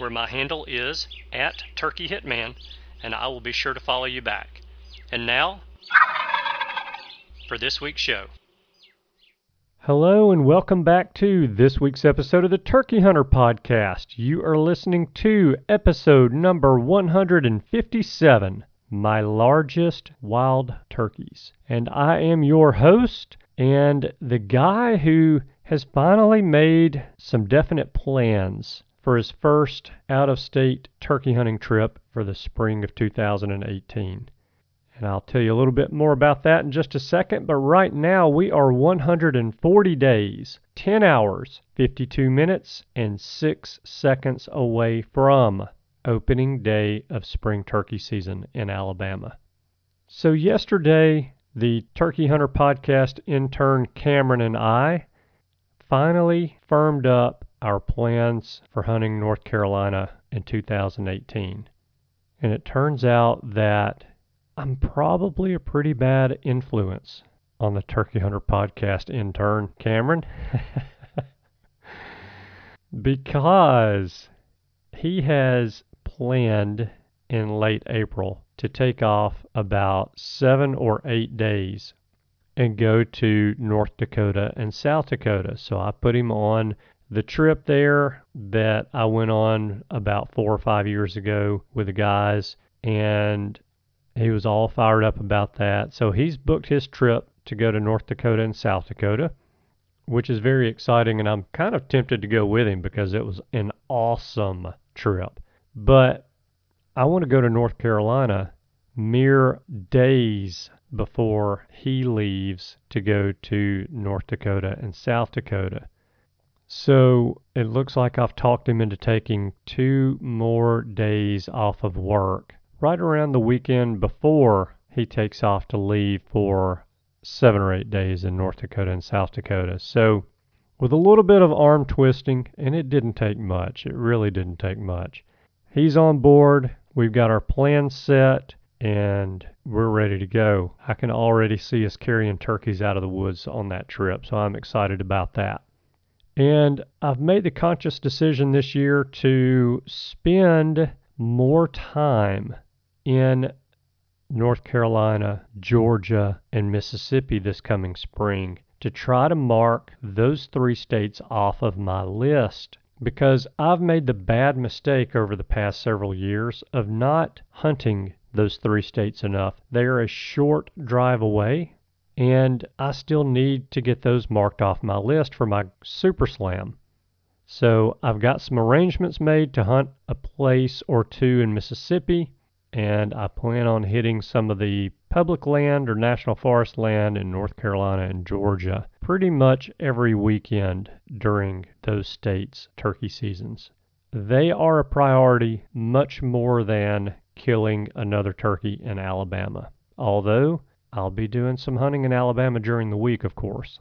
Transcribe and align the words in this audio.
where 0.00 0.08
my 0.08 0.26
handle 0.26 0.64
is 0.64 1.06
at 1.30 1.62
Turkey 1.76 2.08
Hitman, 2.08 2.54
and 3.02 3.14
I 3.14 3.26
will 3.26 3.42
be 3.42 3.52
sure 3.52 3.74
to 3.74 3.80
follow 3.80 4.06
you 4.06 4.22
back. 4.22 4.62
And 5.12 5.26
now, 5.26 5.60
for 7.46 7.58
this 7.58 7.82
week's 7.82 8.00
show. 8.00 8.28
Hello, 9.80 10.32
and 10.32 10.46
welcome 10.46 10.84
back 10.84 11.12
to 11.14 11.46
this 11.48 11.80
week's 11.80 12.06
episode 12.06 12.44
of 12.44 12.50
the 12.50 12.56
Turkey 12.56 13.00
Hunter 13.00 13.24
Podcast. 13.24 14.16
You 14.16 14.42
are 14.42 14.56
listening 14.56 15.08
to 15.16 15.56
episode 15.68 16.32
number 16.32 16.80
157 16.80 18.64
my 18.88 19.20
largest 19.20 20.10
wild 20.22 20.74
turkeys. 20.88 21.52
And 21.68 21.88
I 21.90 22.20
am 22.20 22.42
your 22.42 22.72
host 22.72 23.36
and 23.58 24.12
the 24.20 24.38
guy 24.38 24.96
who 24.96 25.42
has 25.64 25.84
finally 25.84 26.42
made 26.42 27.04
some 27.18 27.46
definite 27.46 27.92
plans 27.92 28.82
for 29.02 29.16
his 29.16 29.30
first 29.30 29.90
out 30.08 30.28
of 30.28 30.38
state 30.38 30.88
turkey 31.00 31.34
hunting 31.34 31.58
trip 31.58 31.98
for 32.12 32.24
the 32.24 32.34
spring 32.34 32.84
of 32.84 32.94
2018. 32.94 34.28
And 34.96 35.08
I'll 35.08 35.22
tell 35.22 35.40
you 35.40 35.54
a 35.54 35.56
little 35.56 35.72
bit 35.72 35.92
more 35.92 36.12
about 36.12 36.42
that 36.42 36.62
in 36.62 36.70
just 36.70 36.94
a 36.94 37.00
second. 37.00 37.46
But 37.46 37.56
right 37.56 37.92
now, 37.92 38.28
we 38.28 38.50
are 38.50 38.70
140 38.70 39.96
days, 39.96 40.60
10 40.74 41.02
hours, 41.02 41.62
52 41.74 42.28
minutes, 42.28 42.84
and 42.94 43.18
6 43.18 43.80
seconds 43.82 44.46
away 44.52 45.00
from 45.00 45.66
opening 46.04 46.62
day 46.62 47.04
of 47.08 47.24
spring 47.24 47.64
turkey 47.64 47.96
season 47.96 48.46
in 48.52 48.68
Alabama. 48.68 49.38
So, 50.06 50.32
yesterday, 50.32 51.32
the 51.54 51.86
Turkey 51.94 52.26
Hunter 52.26 52.48
podcast 52.48 53.20
intern 53.26 53.86
Cameron 53.94 54.42
and 54.42 54.56
I 54.56 55.06
finally 55.88 56.58
firmed 56.68 57.06
up 57.06 57.46
our 57.62 57.80
plans 57.80 58.62
for 58.72 58.82
hunting 58.82 59.20
North 59.20 59.44
Carolina 59.44 60.10
in 60.32 60.42
2018. 60.42 61.68
And 62.42 62.52
it 62.52 62.64
turns 62.64 63.04
out 63.04 63.54
that 63.54 64.04
I'm 64.56 64.76
probably 64.76 65.54
a 65.54 65.60
pretty 65.60 65.92
bad 65.92 66.38
influence 66.42 67.22
on 67.58 67.74
the 67.74 67.82
Turkey 67.82 68.18
Hunter 68.18 68.40
podcast 68.40 69.10
intern, 69.10 69.70
Cameron. 69.78 70.24
because 73.02 74.28
he 74.96 75.22
has 75.22 75.84
planned 76.04 76.90
in 77.28 77.48
late 77.48 77.82
April 77.86 78.44
to 78.56 78.68
take 78.68 79.02
off 79.02 79.46
about 79.54 80.18
seven 80.18 80.74
or 80.74 81.00
eight 81.04 81.36
days 81.36 81.94
and 82.56 82.76
go 82.76 83.04
to 83.04 83.54
North 83.58 83.96
Dakota 83.96 84.52
and 84.56 84.74
South 84.74 85.06
Dakota. 85.06 85.56
So 85.56 85.78
I 85.78 85.92
put 85.92 86.16
him 86.16 86.32
on 86.32 86.74
the 87.10 87.22
trip 87.22 87.66
there 87.66 88.22
that 88.34 88.86
I 88.92 89.04
went 89.04 89.30
on 89.32 89.82
about 89.90 90.32
four 90.32 90.52
or 90.52 90.58
five 90.58 90.86
years 90.86 91.16
ago 91.16 91.64
with 91.74 91.86
the 91.86 91.92
guys, 91.92 92.56
and 92.84 93.58
he 94.14 94.30
was 94.30 94.46
all 94.46 94.68
fired 94.68 95.02
up 95.02 95.18
about 95.18 95.54
that. 95.54 95.92
So 95.92 96.12
he's 96.12 96.36
booked 96.36 96.66
his 96.66 96.86
trip 96.86 97.28
to 97.46 97.54
go 97.56 97.72
to 97.72 97.80
North 97.80 98.06
Dakota 98.06 98.42
and 98.42 98.54
South 98.54 98.86
Dakota, 98.86 99.32
which 100.06 100.30
is 100.30 100.38
very 100.38 100.68
exciting. 100.68 101.18
And 101.18 101.28
I'm 101.28 101.46
kind 101.52 101.74
of 101.74 101.88
tempted 101.88 102.22
to 102.22 102.28
go 102.28 102.46
with 102.46 102.68
him 102.68 102.80
because 102.80 103.12
it 103.12 103.24
was 103.24 103.40
an 103.52 103.72
awesome 103.88 104.68
trip. 104.94 105.40
But 105.74 106.28
I 106.94 107.04
want 107.04 107.22
to 107.22 107.28
go 107.28 107.40
to 107.40 107.50
North 107.50 107.76
Carolina 107.78 108.52
mere 108.94 109.60
days 109.90 110.70
before 110.94 111.66
he 111.70 112.04
leaves 112.04 112.76
to 112.90 113.00
go 113.00 113.32
to 113.42 113.86
North 113.90 114.26
Dakota 114.26 114.76
and 114.80 114.94
South 114.94 115.32
Dakota. 115.32 115.88
So 116.72 117.42
it 117.56 117.64
looks 117.64 117.96
like 117.96 118.16
I've 118.16 118.36
talked 118.36 118.68
him 118.68 118.80
into 118.80 118.96
taking 118.96 119.54
two 119.66 120.16
more 120.20 120.82
days 120.82 121.48
off 121.48 121.82
of 121.82 121.96
work 121.96 122.54
right 122.80 123.00
around 123.00 123.32
the 123.32 123.40
weekend 123.40 123.98
before 123.98 124.76
he 124.88 125.04
takes 125.04 125.42
off 125.42 125.66
to 125.68 125.76
leave 125.76 126.22
for 126.22 126.86
seven 127.24 127.60
or 127.60 127.74
eight 127.74 127.90
days 127.90 128.24
in 128.24 128.36
North 128.36 128.58
Dakota 128.58 128.92
and 128.92 129.02
South 129.02 129.32
Dakota. 129.32 129.80
So, 129.80 130.26
with 130.78 130.92
a 130.92 130.96
little 130.96 131.24
bit 131.24 131.42
of 131.42 131.52
arm 131.52 131.86
twisting, 131.86 132.46
and 132.56 132.72
it 132.72 132.88
didn't 132.88 133.14
take 133.14 133.36
much, 133.36 133.84
it 133.84 133.94
really 133.94 134.30
didn't 134.30 134.60
take 134.60 134.78
much, 134.78 135.24
he's 135.72 135.96
on 135.96 136.20
board. 136.20 136.76
We've 136.94 137.10
got 137.10 137.32
our 137.32 137.40
plan 137.40 137.90
set 137.90 138.54
and 138.80 139.44
we're 139.64 139.88
ready 139.88 140.20
to 140.20 140.26
go. 140.26 140.76
I 140.86 140.94
can 140.94 141.10
already 141.10 141.56
see 141.56 141.84
us 141.84 141.96
carrying 141.96 142.38
turkeys 142.38 142.80
out 142.80 142.96
of 142.96 143.00
the 143.00 143.08
woods 143.08 143.48
on 143.48 143.70
that 143.70 143.88
trip, 143.88 144.24
so 144.24 144.36
I'm 144.36 144.54
excited 144.54 145.00
about 145.00 145.34
that. 145.34 145.62
And 146.40 146.82
I've 147.02 147.20
made 147.20 147.44
the 147.44 147.50
conscious 147.50 147.98
decision 147.98 148.52
this 148.52 148.74
year 148.74 149.04
to 149.04 149.82
spend 149.84 150.90
more 151.18 151.68
time 151.68 152.56
in 153.04 153.52
North 154.30 154.64
Carolina, 154.64 155.44
Georgia, 155.58 156.40
and 156.50 156.72
Mississippi 156.72 157.40
this 157.40 157.60
coming 157.60 157.94
spring 157.94 158.58
to 158.80 158.90
try 158.90 159.28
to 159.28 159.34
mark 159.34 159.92
those 160.02 160.46
three 160.46 160.74
states 160.74 161.20
off 161.28 161.60
of 161.60 161.76
my 161.76 162.02
list 162.04 162.78
because 163.02 163.46
I've 163.58 163.82
made 163.82 164.06
the 164.06 164.14
bad 164.14 164.56
mistake 164.56 165.14
over 165.14 165.36
the 165.36 165.44
past 165.44 165.82
several 165.82 166.14
years 166.14 166.64
of 166.72 166.88
not 166.88 167.42
hunting 167.50 168.14
those 168.32 168.56
three 168.56 168.80
states 168.80 169.22
enough. 169.22 169.60
They 169.70 169.82
are 169.82 170.00
a 170.00 170.06
short 170.06 170.70
drive 170.82 171.20
away, 171.20 171.74
and 172.16 172.66
I 172.78 172.92
still 172.92 173.24
need 173.24 173.70
to 173.70 173.80
get 173.80 174.02
those 174.02 174.30
marked 174.30 174.62
off 174.62 174.82
my 174.82 174.96
list 174.96 175.34
for 175.34 175.46
my 175.46 175.64
Super 175.82 176.26
Slam. 176.26 176.76
So 177.46 177.98
I've 178.02 178.20
got 178.20 178.40
some 178.40 178.58
arrangements 178.58 179.20
made 179.20 179.52
to 179.54 179.64
hunt 179.64 179.90
a 180.08 180.14
place 180.14 180.82
or 180.86 181.02
two 181.02 181.40
in 181.40 181.52
Mississippi, 181.52 182.30
and 182.72 183.12
I 183.12 183.26
plan 183.26 183.66
on 183.66 183.82
hitting 183.82 184.22
some 184.22 184.50
of 184.50 184.58
the 184.58 184.90
public 185.08 185.46
land 185.46 185.90
or 185.90 185.96
national 185.96 186.36
forest 186.36 186.78
land 186.78 187.18
in 187.18 187.32
North 187.32 187.56
Carolina 187.56 188.02
and 188.02 188.24
Georgia 188.24 188.86
pretty 189.00 189.30
much 189.30 189.68
every 189.80 190.14
weekend 190.14 190.88
during 191.18 191.66
those 191.82 192.06
states' 192.06 192.68
turkey 192.76 193.08
seasons. 193.08 193.72
They 194.12 194.52
are 194.52 194.78
a 194.78 194.84
priority 194.84 195.64
much 195.74 196.22
more 196.22 196.62
than 196.62 197.14
killing 197.34 197.88
another 197.96 198.32
turkey 198.32 198.80
in 198.82 199.00
Alabama, 199.00 199.70
although 199.98 200.62
I'll 200.92 201.10
be 201.10 201.28
doing 201.28 201.56
some 201.56 201.76
hunting 201.76 202.04
in 202.04 202.12
Alabama 202.12 202.58
during 202.58 202.90
the 202.90 202.96
week, 202.96 203.22
of 203.22 203.36
course. 203.36 203.78